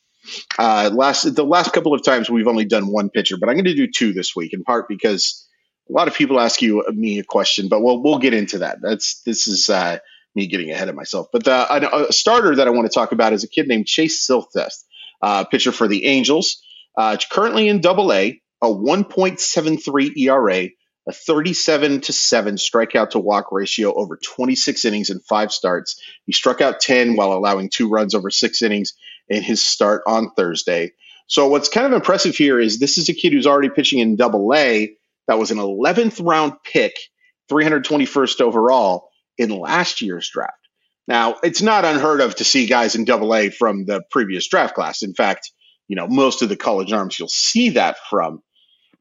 Uh, 0.58 0.90
last 0.92 1.22
the 1.36 1.44
last 1.44 1.72
couple 1.72 1.94
of 1.94 2.02
times 2.02 2.28
we've 2.28 2.48
only 2.48 2.64
done 2.64 2.88
one 2.88 3.10
pitcher, 3.10 3.36
but 3.38 3.48
I'm 3.48 3.54
going 3.54 3.66
to 3.66 3.74
do 3.74 3.86
two 3.86 4.12
this 4.12 4.34
week 4.34 4.52
in 4.52 4.64
part 4.64 4.88
because 4.88 5.46
a 5.88 5.92
lot 5.92 6.08
of 6.08 6.14
people 6.14 6.40
ask 6.40 6.62
you 6.62 6.82
uh, 6.82 6.90
me 6.90 7.20
a 7.20 7.24
question, 7.24 7.68
but 7.68 7.80
we'll 7.80 8.02
we'll 8.02 8.18
get 8.18 8.34
into 8.34 8.58
that. 8.58 8.78
That's 8.82 9.22
this 9.22 9.46
is 9.46 9.68
uh, 9.68 9.98
me 10.34 10.46
getting 10.46 10.70
ahead 10.70 10.88
of 10.88 10.94
myself. 10.94 11.28
But 11.32 11.44
the, 11.44 12.08
a, 12.08 12.12
starter 12.12 12.56
that 12.56 12.66
I 12.66 12.70
want 12.70 12.90
to 12.90 12.94
talk 12.94 13.12
about 13.12 13.32
is 13.32 13.44
a 13.44 13.48
kid 13.48 13.68
named 13.68 13.86
Chase 13.86 14.26
Silseth, 14.26 14.84
uh, 15.22 15.44
pitcher 15.44 15.72
for 15.72 15.88
the 15.88 16.06
Angels, 16.06 16.62
uh, 16.96 17.16
currently 17.30 17.68
in 17.68 17.80
Double 17.80 18.12
A, 18.12 18.40
a 18.62 18.66
1.73 18.66 20.16
ERA, 20.16 20.68
a 21.08 21.12
37 21.12 22.02
to 22.02 22.12
7 22.12 22.56
strikeout 22.56 23.10
to 23.10 23.18
walk 23.18 23.50
ratio 23.50 23.94
over 23.94 24.16
26 24.16 24.84
innings 24.84 25.10
and 25.10 25.24
five 25.24 25.52
starts. 25.52 26.00
He 26.26 26.32
struck 26.32 26.60
out 26.60 26.80
10 26.80 27.16
while 27.16 27.32
allowing 27.32 27.70
two 27.70 27.88
runs 27.88 28.14
over 28.14 28.30
six 28.30 28.62
innings 28.62 28.94
in 29.28 29.42
his 29.42 29.62
start 29.62 30.02
on 30.06 30.30
Thursday. 30.36 30.92
So 31.26 31.48
what's 31.48 31.68
kind 31.68 31.86
of 31.86 31.92
impressive 31.92 32.36
here 32.36 32.58
is 32.58 32.78
this 32.78 32.98
is 32.98 33.08
a 33.08 33.14
kid 33.14 33.32
who's 33.32 33.46
already 33.46 33.68
pitching 33.68 34.00
in 34.00 34.16
Double 34.16 34.52
A. 34.54 34.94
That 35.28 35.38
was 35.38 35.50
an 35.50 35.58
11th 35.58 36.26
round 36.26 36.54
pick, 36.64 36.94
321st 37.50 38.40
overall 38.40 39.07
in 39.38 39.50
last 39.50 40.02
year's 40.02 40.28
draft. 40.28 40.52
Now, 41.06 41.36
it's 41.42 41.62
not 41.62 41.86
unheard 41.86 42.20
of 42.20 42.34
to 42.36 42.44
see 42.44 42.66
guys 42.66 42.94
in 42.94 43.06
double 43.06 43.34
A 43.34 43.48
from 43.48 43.86
the 43.86 44.02
previous 44.10 44.46
draft 44.46 44.74
class. 44.74 45.02
In 45.02 45.14
fact, 45.14 45.50
you 45.88 45.96
know, 45.96 46.06
most 46.06 46.42
of 46.42 46.50
the 46.50 46.56
college 46.56 46.92
arms 46.92 47.18
you'll 47.18 47.28
see 47.28 47.70
that 47.70 47.96
from. 48.10 48.42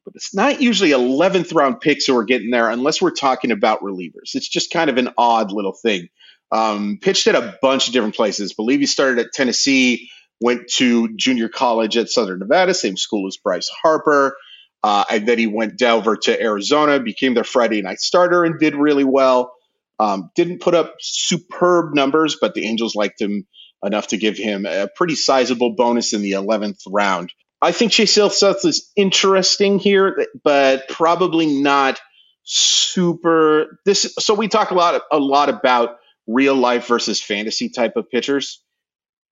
But 0.06 0.14
it's 0.14 0.34
not 0.34 0.62
usually 0.62 0.90
11th 0.90 1.54
round 1.54 1.80
picks 1.80 2.06
who 2.06 2.16
are 2.16 2.24
getting 2.24 2.50
there 2.50 2.70
unless 2.70 3.02
we're 3.02 3.10
talking 3.10 3.50
about 3.50 3.82
relievers. 3.82 4.34
It's 4.34 4.48
just 4.48 4.72
kind 4.72 4.88
of 4.88 4.96
an 4.96 5.10
odd 5.18 5.52
little 5.52 5.74
thing. 5.74 6.08
Um, 6.50 6.98
pitched 7.02 7.26
at 7.26 7.34
a 7.34 7.58
bunch 7.60 7.88
of 7.88 7.92
different 7.92 8.16
places. 8.16 8.54
Believe 8.54 8.80
he 8.80 8.86
started 8.86 9.18
at 9.18 9.34
Tennessee, 9.34 10.08
went 10.40 10.66
to 10.76 11.14
junior 11.14 11.50
college 11.50 11.98
at 11.98 12.08
Southern 12.08 12.38
Nevada, 12.38 12.72
same 12.72 12.96
school 12.96 13.26
as 13.26 13.36
Bryce 13.36 13.68
Harper. 13.82 14.34
Uh, 14.82 15.04
and 15.10 15.28
then 15.28 15.38
he 15.38 15.46
went 15.46 15.82
over 15.82 16.16
to 16.16 16.40
Arizona, 16.40 17.00
became 17.00 17.34
their 17.34 17.44
Friday 17.44 17.82
night 17.82 18.00
starter, 18.00 18.44
and 18.44 18.58
did 18.58 18.74
really 18.74 19.04
well. 19.04 19.52
Um, 20.00 20.30
didn't 20.36 20.60
put 20.60 20.74
up 20.74 20.94
superb 21.00 21.94
numbers, 21.94 22.36
but 22.40 22.54
the 22.54 22.66
Angels 22.66 22.94
liked 22.94 23.20
him 23.20 23.46
enough 23.84 24.08
to 24.08 24.16
give 24.16 24.36
him 24.36 24.66
a 24.66 24.88
pretty 24.94 25.14
sizable 25.14 25.74
bonus 25.74 26.12
in 26.12 26.22
the 26.22 26.32
11th 26.32 26.80
round. 26.88 27.32
I 27.60 27.72
think 27.72 27.92
Chase 27.92 28.16
Silseth 28.16 28.64
is 28.64 28.90
interesting 28.96 29.78
here, 29.78 30.26
but 30.44 30.88
probably 30.88 31.60
not 31.60 31.98
super. 32.44 33.80
This 33.84 34.14
so 34.18 34.34
we 34.34 34.46
talk 34.48 34.70
a 34.70 34.74
lot 34.74 35.02
a 35.10 35.18
lot 35.18 35.48
about 35.48 35.96
real 36.28 36.54
life 36.54 36.86
versus 36.86 37.20
fantasy 37.20 37.68
type 37.68 37.96
of 37.96 38.08
pitchers. 38.10 38.62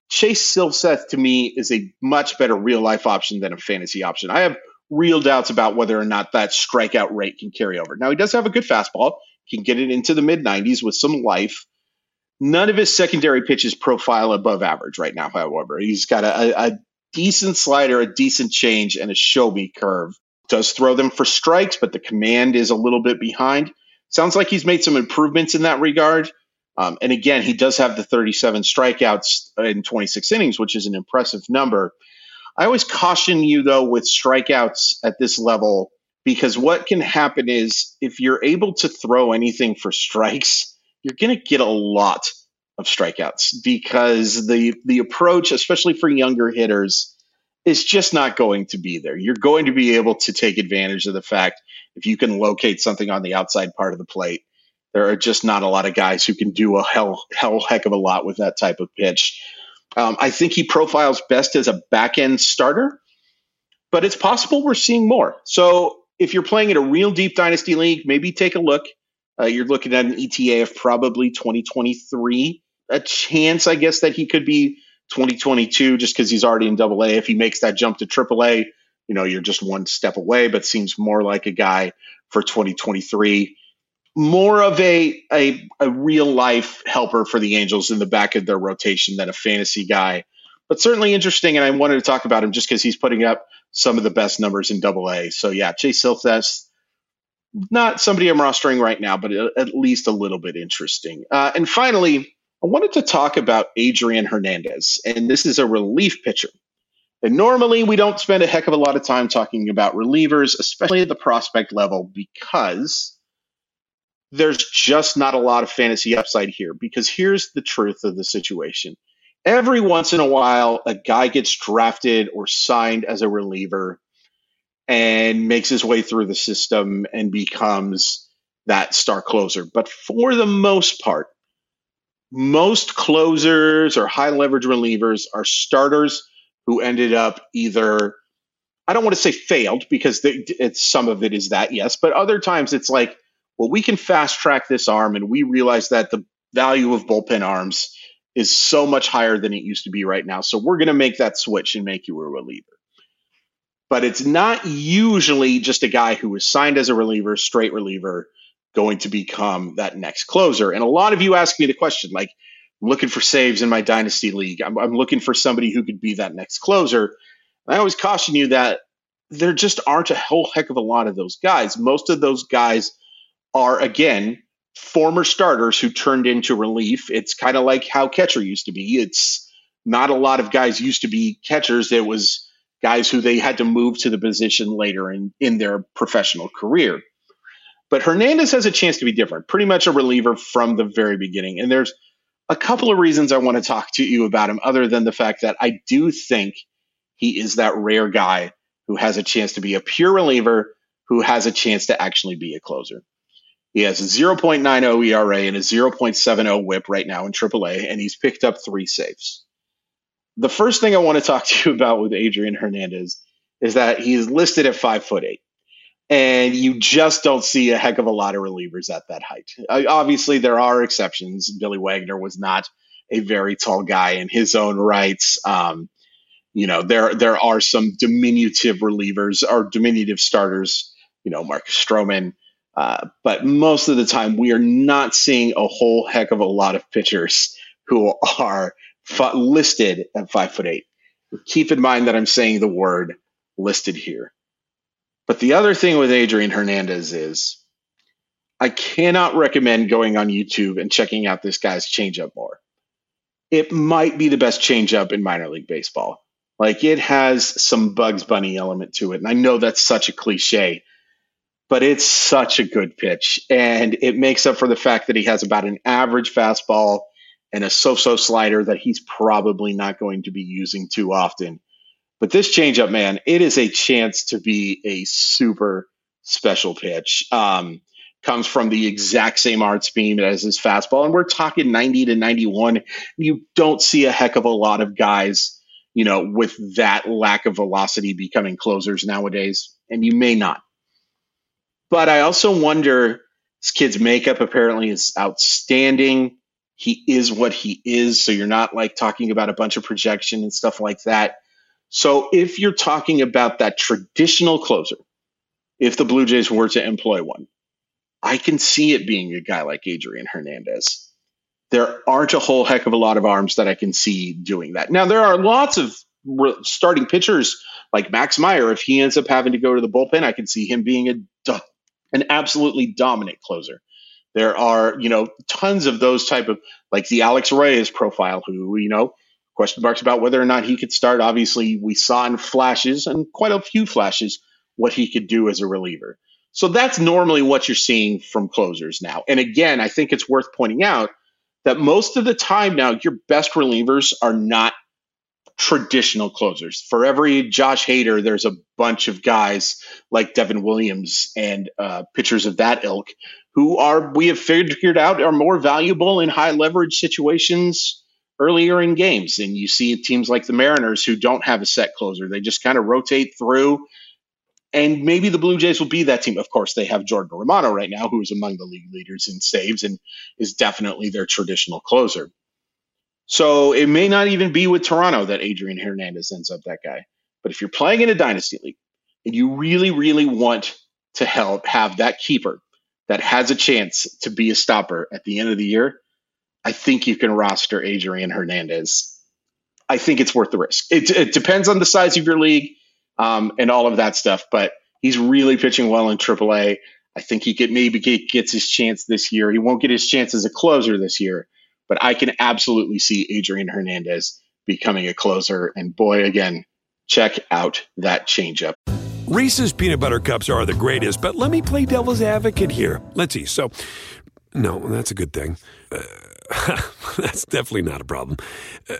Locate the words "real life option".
2.55-3.39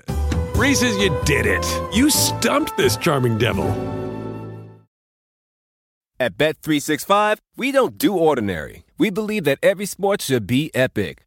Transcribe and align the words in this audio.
Reese's, 0.55 0.97
you 0.97 1.17
did 1.23 1.45
it. 1.45 1.65
You 1.93 2.09
stumped 2.09 2.75
this 2.77 2.97
charming 2.97 3.37
devil. 3.37 3.69
At 6.19 6.35
Bet365, 6.35 7.37
we 7.55 7.71
don't 7.71 7.97
do 7.97 8.17
ordinary. 8.17 8.83
We 8.97 9.11
believe 9.11 9.43
that 9.43 9.59
every 9.61 9.85
sport 9.85 10.21
should 10.23 10.47
be 10.47 10.71
epic. 10.73 11.26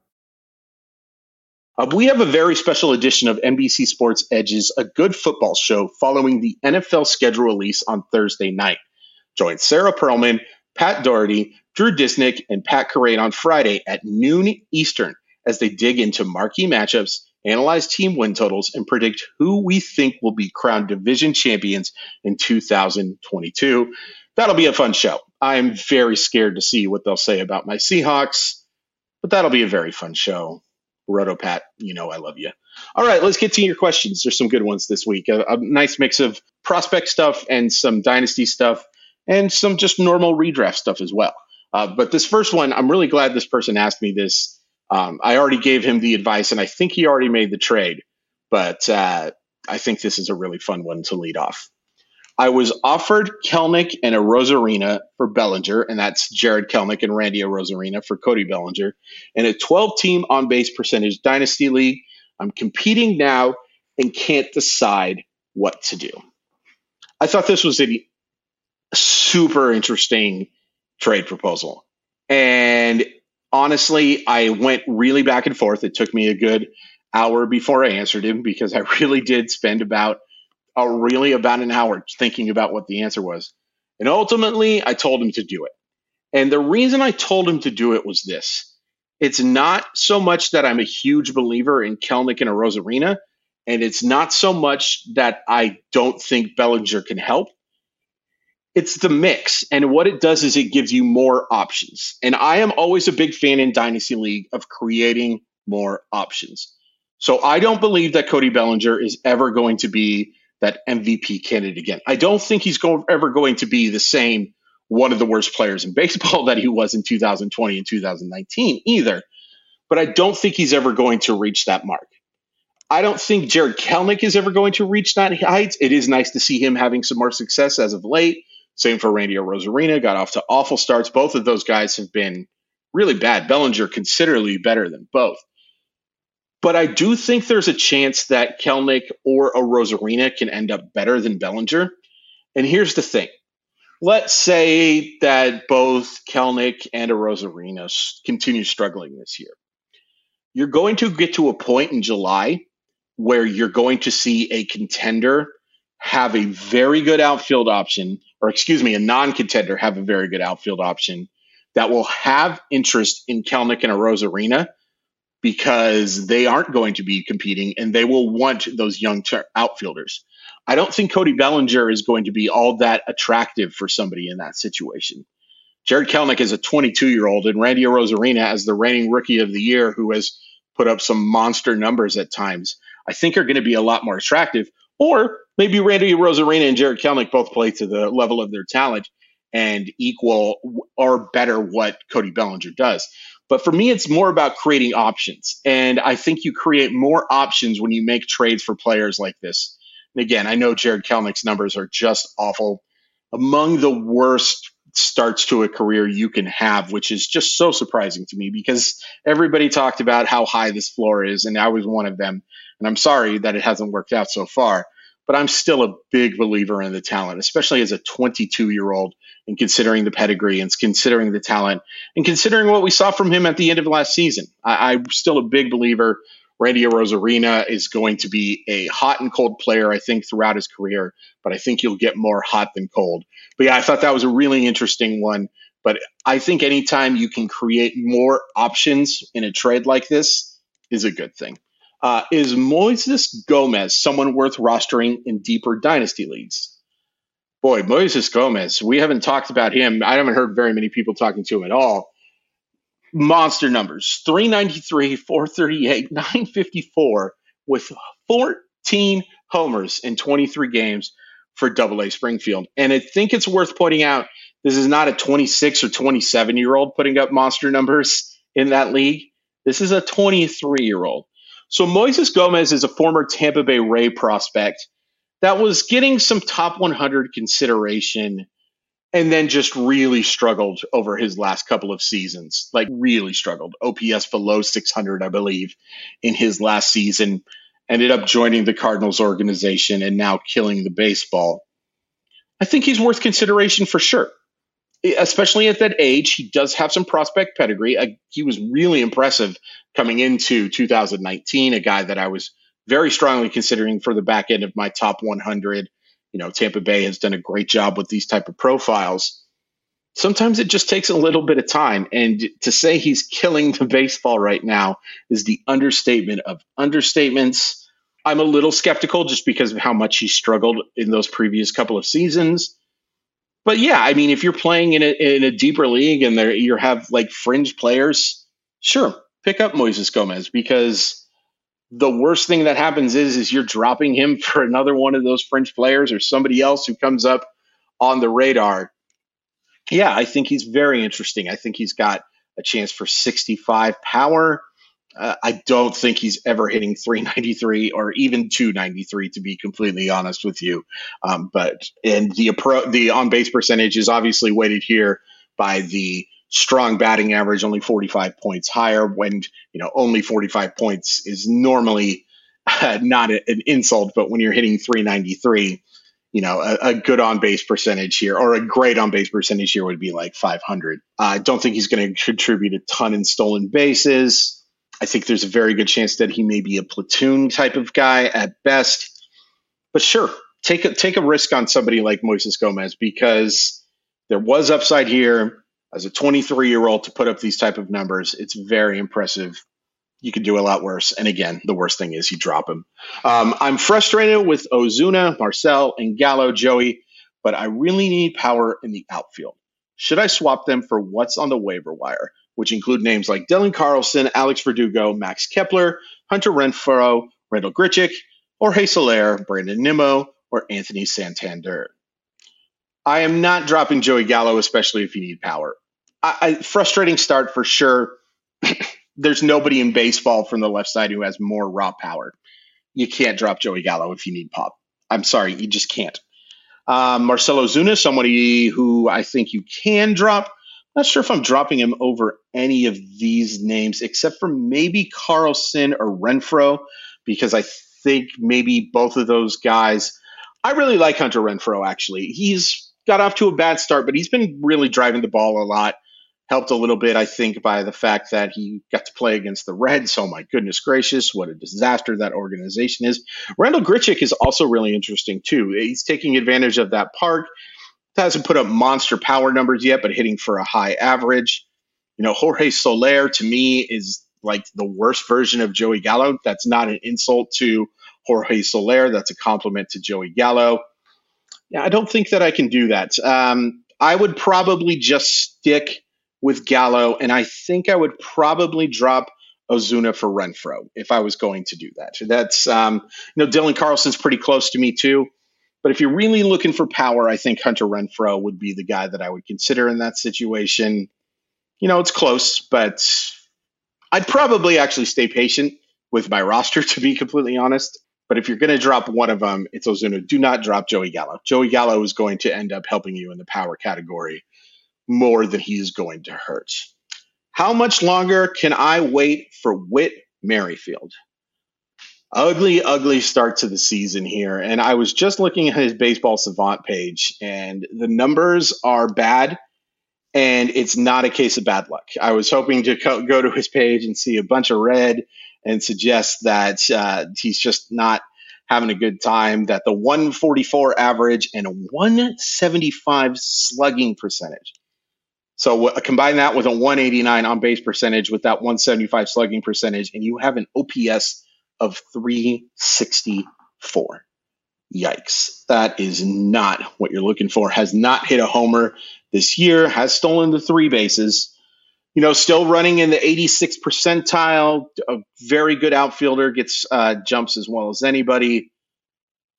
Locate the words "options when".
197.29-197.91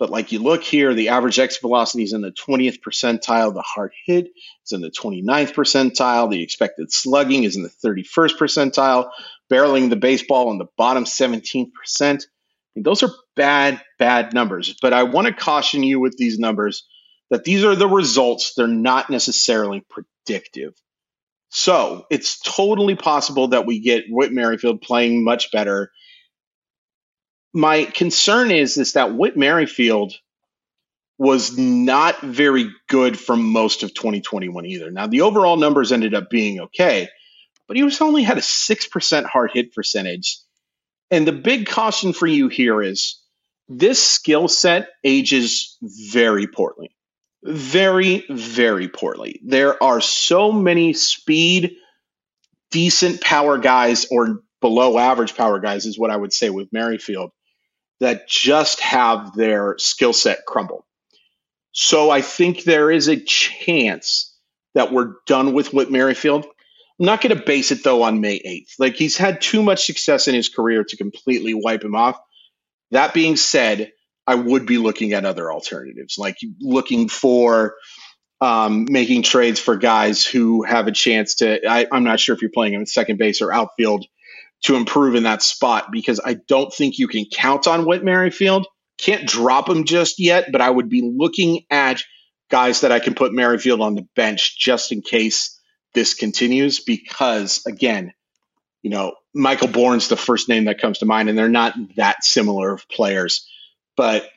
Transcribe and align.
But 0.03 0.11
like 0.11 0.33
you 0.33 0.41
look 0.41 0.65
here, 0.65 0.95
the 0.95 1.11
average 1.11 1.39
exit 1.39 1.61
velocity 1.61 2.03
is 2.03 2.13
in 2.13 2.23
the 2.23 2.33
20th 2.33 2.81
percentile. 2.81 3.55
The 3.55 3.63
hard 3.63 3.93
hit 4.05 4.31
is 4.67 4.73
in 4.73 4.81
the 4.81 4.91
29th 4.91 5.55
percentile. 5.55 6.29
The 6.29 6.43
expected 6.43 6.93
slugging 6.93 7.45
is 7.45 7.55
in 7.55 7.63
the 7.63 7.69
31st 7.69 8.37
percentile. 8.37 9.11
Barreling 9.49 9.91
the 9.91 9.97
baseball 9.97 10.51
in 10.51 10.59
the 10.59 10.67
bottom 10.77 11.05
17%. 11.05 12.25
those 12.75 13.05
are 13.05 13.11
bad, 13.37 13.81
bad 14.01 14.35
numbers. 14.35 14.75
But 14.83 14.93
I 14.93 15.05
want 15.05 15.29
to 15.29 15.33
caution 15.33 15.85
you 15.85 16.01
with 16.01 16.17
these 16.17 16.37
numbers 16.37 16.85
that 17.31 17.45
these 17.45 17.63
are 17.63 17.77
the 17.77 17.87
results. 17.87 18.55
They're 18.57 18.67
not 18.67 19.09
necessarily 19.09 19.85
predictive. 19.89 20.75
So 21.51 22.07
it's 22.11 22.41
totally 22.41 22.97
possible 22.97 23.47
that 23.49 23.67
we 23.67 23.79
get 23.79 24.07
Whit 24.09 24.33
Merrifield 24.33 24.81
playing 24.83 25.23
much 25.23 25.53
better. 25.53 25.93
My 27.53 27.85
concern 27.85 28.51
is 28.51 28.79
is 28.79 28.95
that 28.95 29.15
Whit 29.15 29.37
Merrifield 29.37 30.15
was 31.19 31.57
not 31.57 32.21
very 32.21 32.71
good 32.89 33.19
for 33.19 33.37
most 33.37 33.83
of 33.83 33.95
2021 33.95 34.67
either. 34.67 34.91
Now 34.91 35.07
the 35.07 35.21
overall 35.21 35.57
numbers 35.57 35.93
ended 35.93 36.15
up 36.15 36.31
being 36.31 36.61
okay, 36.61 37.09
but 37.69 37.77
he 37.77 37.83
was 37.83 38.01
only 38.01 38.23
had 38.23 38.39
a 38.39 38.43
6% 38.43 39.25
hard 39.25 39.51
hit 39.53 39.75
percentage. 39.75 40.39
And 41.11 41.27
the 41.27 41.33
big 41.33 41.67
caution 41.67 42.13
for 42.13 42.27
you 42.27 42.49
here 42.49 42.81
is 42.83 43.21
this 43.69 44.03
skill 44.03 44.49
set 44.49 44.89
ages 45.05 45.77
very 45.83 46.47
poorly 46.47 46.91
very, 47.43 48.25
very 48.29 48.89
poorly. 48.89 49.41
There 49.45 49.83
are 49.83 50.01
so 50.01 50.53
many 50.53 50.93
speed, 50.93 51.77
decent 52.71 53.21
power 53.21 53.59
guys 53.59 54.07
or 54.11 54.41
below 54.61 54.99
average 54.99 55.37
power 55.37 55.59
guys, 55.59 55.87
is 55.87 55.99
what 55.99 56.11
I 56.11 56.17
would 56.17 56.33
say 56.33 56.51
with 56.51 56.73
Merrifield, 56.73 57.31
that 58.03 58.29
just 58.29 58.81
have 58.81 59.33
their 59.33 59.77
skill 59.79 60.13
set 60.13 60.45
crumble. 60.45 60.85
So 61.71 62.11
I 62.11 62.21
think 62.21 62.65
there 62.65 62.91
is 62.91 63.07
a 63.07 63.17
chance 63.17 64.37
that 64.75 64.93
we're 64.93 65.15
done 65.25 65.53
with 65.53 65.73
Whit 65.73 65.89
Merrifield. 65.89 66.45
I'm 66.45 67.07
not 67.07 67.21
going 67.21 67.37
to 67.37 67.45
base 67.45 67.71
it 67.71 67.85
though 67.85 68.03
on 68.03 68.21
May 68.21 68.41
8th. 68.41 68.75
Like 68.81 68.97
he's 68.97 69.17
had 69.17 69.41
too 69.41 69.63
much 69.63 69.87
success 69.87 70.27
in 70.27 70.35
his 70.35 70.49
career 70.49 70.83
to 70.83 70.97
completely 70.97 71.55
wipe 71.55 71.85
him 71.85 71.95
off. 71.95 72.19
That 72.91 73.15
being 73.15 73.37
said, 73.37 73.93
I 74.27 74.35
would 74.35 74.67
be 74.67 74.79
looking 74.79 75.13
at 75.13 75.25
other 75.25 75.53
alternatives, 75.53 76.19
like 76.19 76.39
looking 76.61 77.09
for 77.09 77.77
um, 78.41 78.89
making 78.91 79.23
trades 79.23 79.61
for 79.61 79.77
guys 79.77 80.27
who 80.27 80.65
have 80.65 80.89
a 80.89 80.93
chance 80.93 81.37
to. 81.37 81.65
I, 81.65 81.87
am 81.93 82.03
not 82.03 82.19
sure 82.19 82.35
if 82.35 82.43
you're 82.43 82.51
playing 82.51 82.75
him 82.75 82.83
at 82.83 82.89
second 82.89 83.19
base 83.19 83.41
or 83.41 83.53
outfield 83.53 84.07
to 84.63 84.77
improve 84.77 85.15
in 85.15 85.25
that 85.25 85.43
spot 85.43 85.91
because 85.91 86.21
I 86.25 86.35
don't 86.35 86.73
think 86.73 86.99
you 86.99 87.09
can 87.09 87.25
count 87.33 87.67
on 87.67 87.85
Whit 87.85 88.05
Merrifield. 88.05 88.67
Can't 88.99 89.27
drop 89.27 89.69
him 89.69 89.85
just 89.85 90.21
yet, 90.21 90.53
but 90.53 90.61
I 90.61 90.71
would 90.71 90.89
be 90.89 91.03
looking 91.03 91.65
at 91.71 92.03
guys 92.51 92.83
that 92.83 92.93
I 92.93 93.01
can 93.01 93.15
put 93.15 93.33
Merrifield 93.33 93.81
on 93.81 93.95
the 93.95 94.07
bench 94.15 94.59
just 94.59 94.93
in 94.93 95.03
case 95.03 95.59
this 95.95 96.15
continues 96.15 96.81
because, 96.81 97.63
again, 97.67 98.13
you 98.83 98.91
know, 98.91 99.15
Michael 99.35 99.69
Bourn's 99.69 100.09
the 100.09 100.17
first 100.17 100.49
name 100.49 100.67
that 100.67 100.81
comes 100.81 100.99
to 100.99 101.07
mind, 101.07 101.29
and 101.29 101.39
they're 101.39 101.49
not 101.49 101.75
that 101.97 102.25
similar 102.25 102.73
of 102.73 102.89
players 102.89 103.49
but 103.97 104.29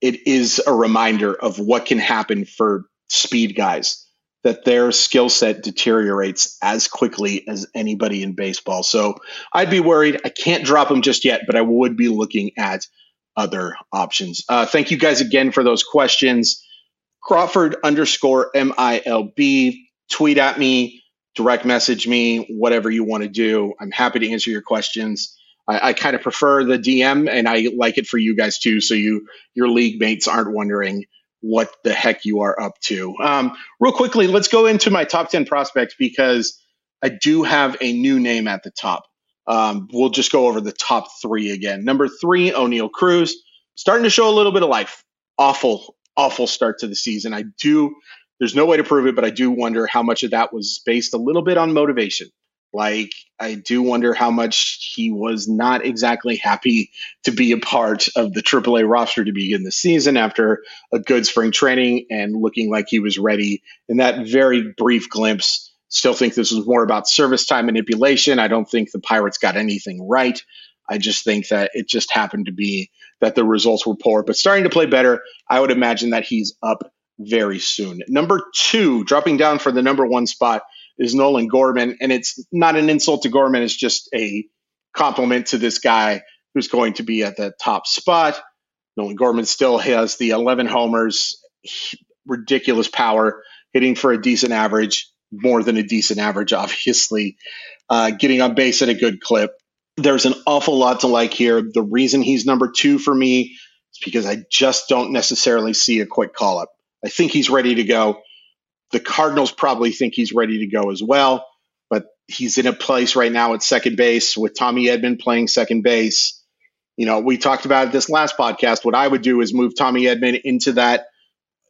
it 0.00 0.26
is 0.26 0.60
a 0.66 0.72
reminder 0.72 1.34
of 1.34 1.58
what 1.58 1.86
can 1.86 1.98
happen 1.98 2.44
for 2.44 2.84
speed 3.08 3.54
guys 3.54 4.06
that 4.44 4.64
their 4.64 4.90
skill 4.90 5.28
set 5.28 5.62
deteriorates 5.62 6.58
as 6.62 6.88
quickly 6.88 7.46
as 7.46 7.66
anybody 7.74 8.22
in 8.22 8.32
baseball. 8.32 8.82
So 8.82 9.16
I'd 9.52 9.70
be 9.70 9.80
worried. 9.80 10.20
I 10.24 10.30
can't 10.30 10.64
drop 10.64 10.88
them 10.88 11.02
just 11.02 11.24
yet, 11.24 11.42
but 11.46 11.56
I 11.56 11.62
would 11.62 11.96
be 11.96 12.08
looking 12.08 12.52
at 12.58 12.86
other 13.36 13.74
options. 13.92 14.44
Uh, 14.48 14.66
thank 14.66 14.90
you 14.90 14.98
guys 14.98 15.20
again 15.20 15.52
for 15.52 15.62
those 15.62 15.82
questions. 15.82 16.62
Crawford 17.22 17.76
underscore 17.84 18.50
MILB. 18.54 19.76
Tweet 20.10 20.38
at 20.38 20.58
me, 20.58 21.02
direct 21.34 21.64
message 21.64 22.06
me, 22.06 22.46
whatever 22.50 22.90
you 22.90 23.04
want 23.04 23.22
to 23.22 23.28
do. 23.28 23.72
I'm 23.80 23.90
happy 23.90 24.18
to 24.18 24.30
answer 24.30 24.50
your 24.50 24.60
questions. 24.60 25.38
I, 25.68 25.88
I 25.88 25.92
kind 25.92 26.16
of 26.16 26.22
prefer 26.22 26.64
the 26.64 26.78
DM, 26.78 27.30
and 27.30 27.48
I 27.48 27.68
like 27.74 27.96
it 27.96 28.06
for 28.06 28.18
you 28.18 28.36
guys 28.36 28.58
too, 28.58 28.80
so 28.80 28.94
you 28.94 29.26
your 29.54 29.68
league 29.68 30.00
mates 30.00 30.28
aren't 30.28 30.52
wondering 30.52 31.04
what 31.42 31.70
the 31.84 31.92
heck 31.92 32.24
you 32.24 32.40
are 32.40 32.58
up 32.60 32.78
to. 32.80 33.14
Um, 33.18 33.52
real 33.80 33.92
quickly, 33.92 34.26
let's 34.26 34.48
go 34.48 34.66
into 34.66 34.90
my 34.90 35.04
top 35.04 35.30
ten 35.30 35.44
prospects 35.44 35.94
because 35.98 36.58
I 37.02 37.10
do 37.10 37.42
have 37.42 37.76
a 37.80 37.92
new 37.92 38.18
name 38.18 38.48
at 38.48 38.62
the 38.62 38.70
top. 38.70 39.04
Um, 39.46 39.88
we'll 39.92 40.10
just 40.10 40.32
go 40.32 40.46
over 40.46 40.60
the 40.60 40.72
top 40.72 41.08
three 41.20 41.50
again. 41.50 41.84
Number 41.84 42.08
three, 42.08 42.52
Oneil 42.52 42.90
Cruz, 42.90 43.36
starting 43.74 44.04
to 44.04 44.10
show 44.10 44.28
a 44.28 44.34
little 44.34 44.52
bit 44.52 44.62
of 44.62 44.68
life. 44.68 45.04
Awful, 45.36 45.96
awful 46.16 46.46
start 46.46 46.78
to 46.78 46.86
the 46.86 46.94
season. 46.96 47.34
I 47.34 47.44
do. 47.60 47.94
There's 48.38 48.54
no 48.54 48.66
way 48.66 48.76
to 48.76 48.84
prove 48.84 49.06
it, 49.06 49.16
but 49.16 49.24
I 49.24 49.30
do 49.30 49.50
wonder 49.50 49.86
how 49.86 50.02
much 50.02 50.22
of 50.22 50.30
that 50.30 50.52
was 50.52 50.80
based 50.86 51.14
a 51.14 51.18
little 51.18 51.42
bit 51.42 51.58
on 51.58 51.72
motivation. 51.72 52.28
Like, 52.72 53.12
I 53.38 53.54
do 53.54 53.82
wonder 53.82 54.14
how 54.14 54.30
much 54.30 54.92
he 54.94 55.10
was 55.10 55.46
not 55.48 55.84
exactly 55.84 56.36
happy 56.36 56.90
to 57.24 57.30
be 57.30 57.52
a 57.52 57.58
part 57.58 58.08
of 58.16 58.32
the 58.32 58.42
AAA 58.42 58.88
roster 58.88 59.24
to 59.24 59.32
begin 59.32 59.62
the 59.62 59.72
season 59.72 60.16
after 60.16 60.62
a 60.92 60.98
good 60.98 61.26
spring 61.26 61.50
training 61.50 62.06
and 62.10 62.34
looking 62.34 62.70
like 62.70 62.86
he 62.88 62.98
was 62.98 63.18
ready 63.18 63.62
in 63.88 63.98
that 63.98 64.26
very 64.26 64.72
brief 64.76 65.10
glimpse. 65.10 65.70
Still 65.88 66.14
think 66.14 66.34
this 66.34 66.52
was 66.52 66.66
more 66.66 66.82
about 66.82 67.08
service 67.08 67.44
time 67.44 67.66
manipulation. 67.66 68.38
I 68.38 68.48
don't 68.48 68.68
think 68.68 68.90
the 68.90 69.00
Pirates 69.00 69.38
got 69.38 69.56
anything 69.56 70.08
right. 70.08 70.42
I 70.88 70.98
just 70.98 71.24
think 71.24 71.48
that 71.48 71.70
it 71.74 71.88
just 71.88 72.10
happened 72.10 72.46
to 72.46 72.52
be 72.52 72.90
that 73.20 73.34
the 73.34 73.44
results 73.44 73.86
were 73.86 73.96
poor, 73.96 74.22
but 74.22 74.36
starting 74.36 74.64
to 74.64 74.70
play 74.70 74.86
better. 74.86 75.22
I 75.48 75.60
would 75.60 75.70
imagine 75.70 76.10
that 76.10 76.24
he's 76.24 76.54
up 76.62 76.92
very 77.18 77.58
soon. 77.58 78.00
Number 78.08 78.42
two, 78.54 79.04
dropping 79.04 79.36
down 79.36 79.58
for 79.58 79.70
the 79.70 79.82
number 79.82 80.06
one 80.06 80.26
spot 80.26 80.62
is 80.98 81.14
Nolan 81.14 81.48
Gorman. 81.48 81.98
And 82.00 82.12
it's 82.12 82.44
not 82.52 82.76
an 82.76 82.90
insult 82.90 83.22
to 83.22 83.28
Gorman, 83.28 83.62
it's 83.62 83.76
just 83.76 84.08
a 84.14 84.44
compliment 84.94 85.46
to 85.48 85.58
this 85.58 85.78
guy 85.78 86.22
who's 86.54 86.68
going 86.68 86.94
to 86.94 87.02
be 87.02 87.24
at 87.24 87.36
the 87.36 87.52
top 87.60 87.86
spot. 87.86 88.40
Nolan 88.96 89.16
Gorman 89.16 89.46
still 89.46 89.78
has 89.78 90.16
the 90.16 90.30
11 90.30 90.66
homers, 90.66 91.42
ridiculous 92.26 92.88
power, 92.88 93.42
hitting 93.72 93.94
for 93.94 94.12
a 94.12 94.20
decent 94.20 94.52
average, 94.52 95.08
more 95.30 95.62
than 95.62 95.78
a 95.78 95.82
decent 95.82 96.20
average, 96.20 96.52
obviously, 96.52 97.36
uh, 97.88 98.10
getting 98.10 98.42
on 98.42 98.54
base 98.54 98.82
at 98.82 98.88
a 98.88 98.94
good 98.94 99.20
clip. 99.20 99.52
There's 99.96 100.26
an 100.26 100.34
awful 100.46 100.78
lot 100.78 101.00
to 101.00 101.06
like 101.06 101.34
here. 101.34 101.62
The 101.62 101.82
reason 101.82 102.22
he's 102.22 102.46
number 102.46 102.70
two 102.70 102.98
for 102.98 103.14
me 103.14 103.56
is 103.92 104.00
because 104.04 104.26
I 104.26 104.44
just 104.50 104.88
don't 104.88 105.12
necessarily 105.12 105.74
see 105.74 106.00
a 106.00 106.06
quick 106.06 106.34
call 106.34 106.58
up. 106.58 106.70
I 107.04 107.08
think 107.08 107.32
he's 107.32 107.50
ready 107.50 107.76
to 107.76 107.84
go. 107.84 108.20
The 108.92 109.00
Cardinals 109.00 109.52
probably 109.52 109.90
think 109.90 110.14
he's 110.14 110.32
ready 110.32 110.58
to 110.60 110.66
go 110.66 110.90
as 110.90 111.02
well, 111.02 111.46
but 111.90 112.06
he's 112.28 112.58
in 112.58 112.66
a 112.66 112.72
place 112.72 113.16
right 113.16 113.32
now 113.32 113.54
at 113.54 113.62
second 113.62 113.96
base 113.96 114.36
with 114.36 114.56
Tommy 114.56 114.86
Edman 114.86 115.20
playing 115.20 115.48
second 115.48 115.82
base. 115.82 116.40
You 116.96 117.06
know, 117.06 117.20
we 117.20 117.38
talked 117.38 117.64
about 117.64 117.90
this 117.90 118.10
last 118.10 118.36
podcast. 118.36 118.84
What 118.84 118.94
I 118.94 119.08
would 119.08 119.22
do 119.22 119.40
is 119.40 119.54
move 119.54 119.74
Tommy 119.76 120.02
Edman 120.02 120.40
into 120.44 120.72
that 120.72 121.06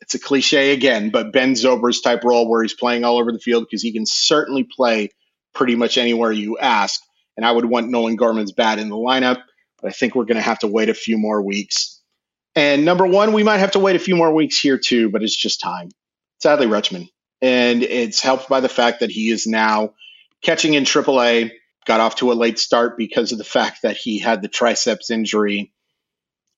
it's 0.03 0.15
a 0.15 0.19
cliche 0.19 0.73
again, 0.73 1.11
but 1.11 1.33
Ben 1.33 1.55
Zobrist 1.55 2.03
type 2.03 2.25
role 2.25 2.51
where 2.51 2.63
he's 2.63 2.75
playing 2.75 3.05
all 3.05 3.19
over 3.19 3.31
the 3.31 3.39
field 3.39 3.65
because 3.65 3.83
he 3.83 3.93
can 3.93 4.05
certainly 4.05 4.65
play 4.65 5.11
pretty 5.55 5.77
much 5.77 5.97
anywhere 5.97 6.33
you 6.33 6.59
ask. 6.59 7.01
And 7.37 7.47
I 7.47 7.53
would 7.53 7.65
want 7.65 7.89
Nolan 7.89 8.17
Gorman's 8.17 8.53
bat 8.53 8.81
in 8.81 8.89
the 8.89 8.97
lineup, 8.97 9.41
but 9.81 9.89
I 9.89 9.93
think 9.93 10.17
we're 10.17 10.25
going 10.25 10.37
to 10.37 10.43
have 10.43 10.59
to 10.59 10.67
wait 10.67 10.89
a 10.89 10.95
few 10.95 11.19
more 11.19 11.41
weeks. 11.41 12.01
And 12.57 12.85
number 12.85 13.07
one, 13.07 13.33
we 13.33 13.45
might 13.45 13.59
have 13.59 13.71
to 13.71 13.79
wait 13.79 13.95
a 13.95 14.01
few 14.01 14.17
more 14.17 14.35
weeks 14.35 14.59
here 14.59 14.77
too, 14.77 15.09
but 15.09 15.23
it's 15.23 15.37
just 15.37 15.61
time. 15.61 15.91
Sadly, 16.41 16.67
Rutschman. 16.67 17.09
And 17.43 17.83
it's 17.83 18.21
helped 18.21 18.49
by 18.49 18.61
the 18.61 18.69
fact 18.69 19.01
that 19.01 19.11
he 19.11 19.31
is 19.31 19.47
now 19.47 19.95
catching 20.43 20.75
in 20.75 20.85
AAA, 20.85 21.51
got 21.85 22.01
off 22.01 22.17
to 22.17 22.33
a 22.33 22.35
late 22.35 22.59
start 22.59 22.97
because 22.97 23.33
of 23.33 23.39
the 23.39 23.45
fact 23.45 23.83
that 23.83 23.97
he 23.97 24.19
had 24.19 24.41
the 24.41 24.49
triceps 24.49 25.11
injury 25.11 25.73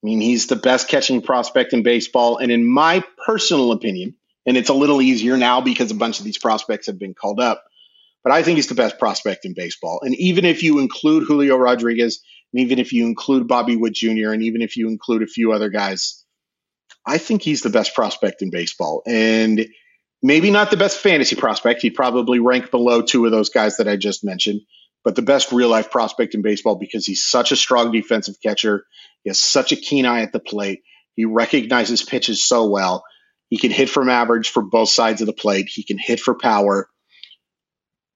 I 0.04 0.06
mean, 0.06 0.20
he's 0.20 0.48
the 0.48 0.56
best 0.56 0.88
catching 0.88 1.22
prospect 1.22 1.72
in 1.72 1.82
baseball. 1.82 2.36
And 2.36 2.52
in 2.52 2.62
my 2.62 3.02
personal 3.24 3.72
opinion, 3.72 4.14
and 4.44 4.54
it's 4.54 4.68
a 4.68 4.74
little 4.74 5.00
easier 5.00 5.38
now 5.38 5.62
because 5.62 5.90
a 5.90 5.94
bunch 5.94 6.18
of 6.18 6.26
these 6.26 6.36
prospects 6.36 6.88
have 6.88 6.98
been 6.98 7.14
called 7.14 7.40
up, 7.40 7.64
but 8.22 8.30
I 8.30 8.42
think 8.42 8.56
he's 8.56 8.66
the 8.66 8.74
best 8.74 8.98
prospect 8.98 9.46
in 9.46 9.54
baseball. 9.54 10.00
And 10.02 10.14
even 10.16 10.44
if 10.44 10.62
you 10.62 10.78
include 10.78 11.24
Julio 11.26 11.56
Rodriguez, 11.56 12.22
and 12.52 12.60
even 12.60 12.78
if 12.78 12.92
you 12.92 13.06
include 13.06 13.48
Bobby 13.48 13.76
Witt 13.76 13.94
Jr., 13.94 14.32
and 14.32 14.42
even 14.42 14.60
if 14.60 14.76
you 14.76 14.88
include 14.88 15.22
a 15.22 15.26
few 15.26 15.52
other 15.52 15.70
guys, 15.70 16.22
I 17.06 17.16
think 17.16 17.40
he's 17.40 17.62
the 17.62 17.70
best 17.70 17.94
prospect 17.94 18.42
in 18.42 18.50
baseball. 18.50 19.02
And 19.06 19.66
maybe 20.24 20.50
not 20.50 20.72
the 20.72 20.76
best 20.76 20.98
fantasy 20.98 21.36
prospect. 21.36 21.82
He'd 21.82 21.90
probably 21.90 22.40
rank 22.40 22.72
below 22.72 23.02
two 23.02 23.24
of 23.24 23.30
those 23.30 23.50
guys 23.50 23.76
that 23.76 23.86
I 23.86 23.94
just 23.94 24.24
mentioned 24.24 24.62
but 25.04 25.14
the 25.14 25.22
best 25.22 25.52
real 25.52 25.68
life 25.68 25.90
prospect 25.90 26.34
in 26.34 26.42
baseball 26.42 26.76
because 26.76 27.06
he's 27.06 27.22
such 27.22 27.52
a 27.52 27.56
strong 27.56 27.92
defensive 27.92 28.40
catcher. 28.42 28.86
He 29.22 29.30
has 29.30 29.38
such 29.38 29.70
a 29.70 29.76
keen 29.76 30.06
eye 30.06 30.22
at 30.22 30.32
the 30.32 30.40
plate. 30.40 30.82
He 31.14 31.26
recognizes 31.26 32.02
pitches 32.02 32.44
so 32.44 32.66
well. 32.68 33.04
He 33.50 33.58
can 33.58 33.70
hit 33.70 33.90
from 33.90 34.08
average 34.08 34.48
for 34.48 34.62
both 34.62 34.88
sides 34.88 35.20
of 35.20 35.26
the 35.26 35.34
plate. 35.34 35.68
He 35.68 35.84
can 35.84 35.98
hit 35.98 36.18
for 36.18 36.34
power. 36.34 36.88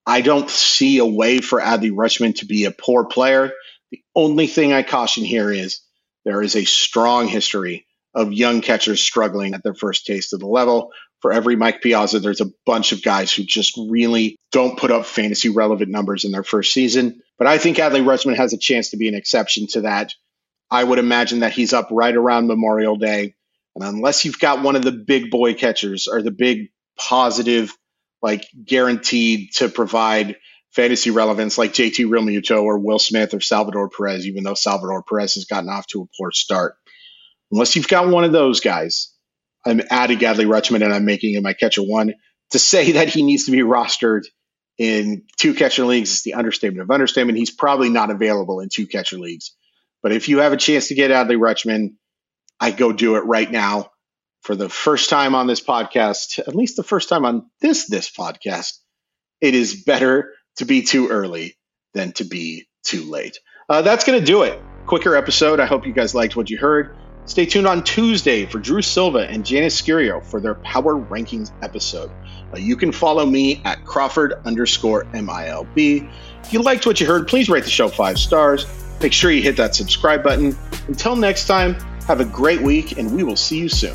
I 0.06 0.22
don't 0.22 0.48
see 0.48 0.98
a 0.98 1.06
way 1.06 1.38
for 1.38 1.60
Adley 1.60 1.92
Rutschman 1.92 2.36
to 2.36 2.46
be 2.46 2.64
a 2.64 2.70
poor 2.70 3.04
player. 3.04 3.52
The 3.90 4.02
only 4.16 4.46
thing 4.46 4.72
I 4.72 4.82
caution 4.82 5.24
here 5.24 5.52
is 5.52 5.80
there 6.24 6.42
is 6.42 6.56
a 6.56 6.64
strong 6.64 7.28
history 7.28 7.86
of 8.14 8.32
young 8.32 8.62
catchers 8.62 9.02
struggling 9.02 9.52
at 9.52 9.62
their 9.62 9.74
first 9.74 10.06
taste 10.06 10.32
of 10.32 10.40
the 10.40 10.46
level 10.46 10.90
for 11.20 11.32
every 11.32 11.56
Mike 11.56 11.82
Piazza, 11.82 12.20
there's 12.20 12.40
a 12.40 12.50
bunch 12.64 12.92
of 12.92 13.02
guys 13.02 13.32
who 13.32 13.42
just 13.42 13.78
really 13.88 14.36
don't 14.52 14.78
put 14.78 14.90
up 14.90 15.06
fantasy 15.06 15.48
relevant 15.48 15.90
numbers 15.90 16.24
in 16.24 16.32
their 16.32 16.44
first 16.44 16.72
season. 16.72 17.20
But 17.38 17.46
I 17.46 17.58
think 17.58 17.78
Adley 17.78 18.04
Rutschman 18.04 18.36
has 18.36 18.52
a 18.52 18.58
chance 18.58 18.90
to 18.90 18.96
be 18.96 19.08
an 19.08 19.14
exception 19.14 19.66
to 19.68 19.82
that. 19.82 20.12
I 20.70 20.84
would 20.84 20.98
imagine 20.98 21.40
that 21.40 21.52
he's 21.52 21.72
up 21.72 21.88
right 21.90 22.14
around 22.14 22.46
Memorial 22.46 22.96
Day. 22.96 23.34
And 23.74 23.84
unless 23.84 24.24
you've 24.24 24.38
got 24.38 24.62
one 24.62 24.76
of 24.76 24.82
the 24.82 24.92
big 24.92 25.30
boy 25.30 25.54
catchers 25.54 26.08
or 26.08 26.22
the 26.22 26.30
big 26.30 26.68
positive, 26.98 27.72
like 28.22 28.46
guaranteed 28.64 29.52
to 29.54 29.68
provide 29.68 30.36
fantasy 30.72 31.10
relevance 31.10 31.56
like 31.58 31.72
JT 31.72 32.06
Realmuto 32.06 32.62
or 32.62 32.78
Will 32.78 32.98
Smith 32.98 33.34
or 33.34 33.40
Salvador 33.40 33.88
Perez, 33.88 34.26
even 34.26 34.44
though 34.44 34.54
Salvador 34.54 35.02
Perez 35.02 35.34
has 35.34 35.46
gotten 35.46 35.70
off 35.70 35.86
to 35.88 36.02
a 36.02 36.06
poor 36.18 36.30
start. 36.32 36.76
Unless 37.50 37.76
you've 37.76 37.88
got 37.88 38.08
one 38.08 38.24
of 38.24 38.32
those 38.32 38.60
guys, 38.60 39.14
I'm 39.68 39.82
adding 39.90 40.18
Adley 40.18 40.46
Rutschman 40.46 40.82
and 40.82 40.92
I'm 40.92 41.04
making 41.04 41.34
him 41.34 41.42
my 41.42 41.52
catcher 41.52 41.82
one. 41.82 42.14
To 42.50 42.58
say 42.58 42.92
that 42.92 43.08
he 43.08 43.22
needs 43.22 43.46
to 43.46 43.52
be 43.52 43.58
rostered 43.58 44.24
in 44.78 45.24
two 45.36 45.54
catcher 45.54 45.84
leagues 45.84 46.10
is 46.12 46.22
the 46.22 46.34
understatement 46.34 46.82
of 46.82 46.90
understatement. 46.90 47.38
He's 47.38 47.50
probably 47.50 47.90
not 47.90 48.10
available 48.10 48.60
in 48.60 48.68
two 48.68 48.86
catcher 48.86 49.18
leagues. 49.18 49.54
But 50.02 50.12
if 50.12 50.28
you 50.28 50.38
have 50.38 50.52
a 50.52 50.56
chance 50.56 50.88
to 50.88 50.94
get 50.94 51.10
Adley 51.10 51.36
Rutschman, 51.36 51.94
I 52.60 52.70
go 52.70 52.92
do 52.92 53.16
it 53.16 53.24
right 53.24 53.50
now 53.50 53.90
for 54.42 54.54
the 54.54 54.68
first 54.68 55.10
time 55.10 55.34
on 55.34 55.46
this 55.46 55.60
podcast, 55.60 56.38
at 56.38 56.54
least 56.54 56.76
the 56.76 56.84
first 56.84 57.08
time 57.08 57.24
on 57.24 57.50
this 57.60 57.86
this 57.88 58.10
podcast. 58.10 58.78
It 59.40 59.54
is 59.54 59.82
better 59.84 60.32
to 60.56 60.64
be 60.64 60.82
too 60.82 61.08
early 61.08 61.56
than 61.94 62.12
to 62.12 62.24
be 62.24 62.68
too 62.84 63.10
late. 63.10 63.38
Uh, 63.68 63.82
that's 63.82 64.04
going 64.04 64.18
to 64.18 64.24
do 64.24 64.42
it. 64.42 64.60
Quicker 64.86 65.14
episode. 65.16 65.60
I 65.60 65.66
hope 65.66 65.86
you 65.86 65.92
guys 65.92 66.14
liked 66.14 66.36
what 66.36 66.50
you 66.50 66.58
heard. 66.58 66.96
Stay 67.28 67.44
tuned 67.44 67.66
on 67.66 67.84
Tuesday 67.84 68.46
for 68.46 68.58
Drew 68.58 68.80
Silva 68.80 69.28
and 69.28 69.44
Janice 69.44 69.78
Scurio 69.78 70.24
for 70.24 70.40
their 70.40 70.54
Power 70.54 70.94
Rankings 70.94 71.52
episode. 71.62 72.10
Uh, 72.54 72.56
you 72.56 72.74
can 72.74 72.90
follow 72.90 73.26
me 73.26 73.60
at 73.66 73.84
Crawford 73.84 74.32
underscore 74.46 75.04
MILB. 75.12 76.10
If 76.42 76.52
you 76.54 76.62
liked 76.62 76.86
what 76.86 77.02
you 77.02 77.06
heard, 77.06 77.28
please 77.28 77.50
rate 77.50 77.64
the 77.64 77.70
show 77.70 77.88
five 77.88 78.18
stars. 78.18 78.64
Make 79.02 79.12
sure 79.12 79.30
you 79.30 79.42
hit 79.42 79.58
that 79.58 79.74
subscribe 79.74 80.22
button. 80.22 80.56
Until 80.86 81.16
next 81.16 81.46
time, 81.46 81.74
have 82.06 82.20
a 82.20 82.24
great 82.24 82.62
week, 82.62 82.96
and 82.96 83.14
we 83.14 83.22
will 83.22 83.36
see 83.36 83.58
you 83.58 83.68
soon. 83.68 83.94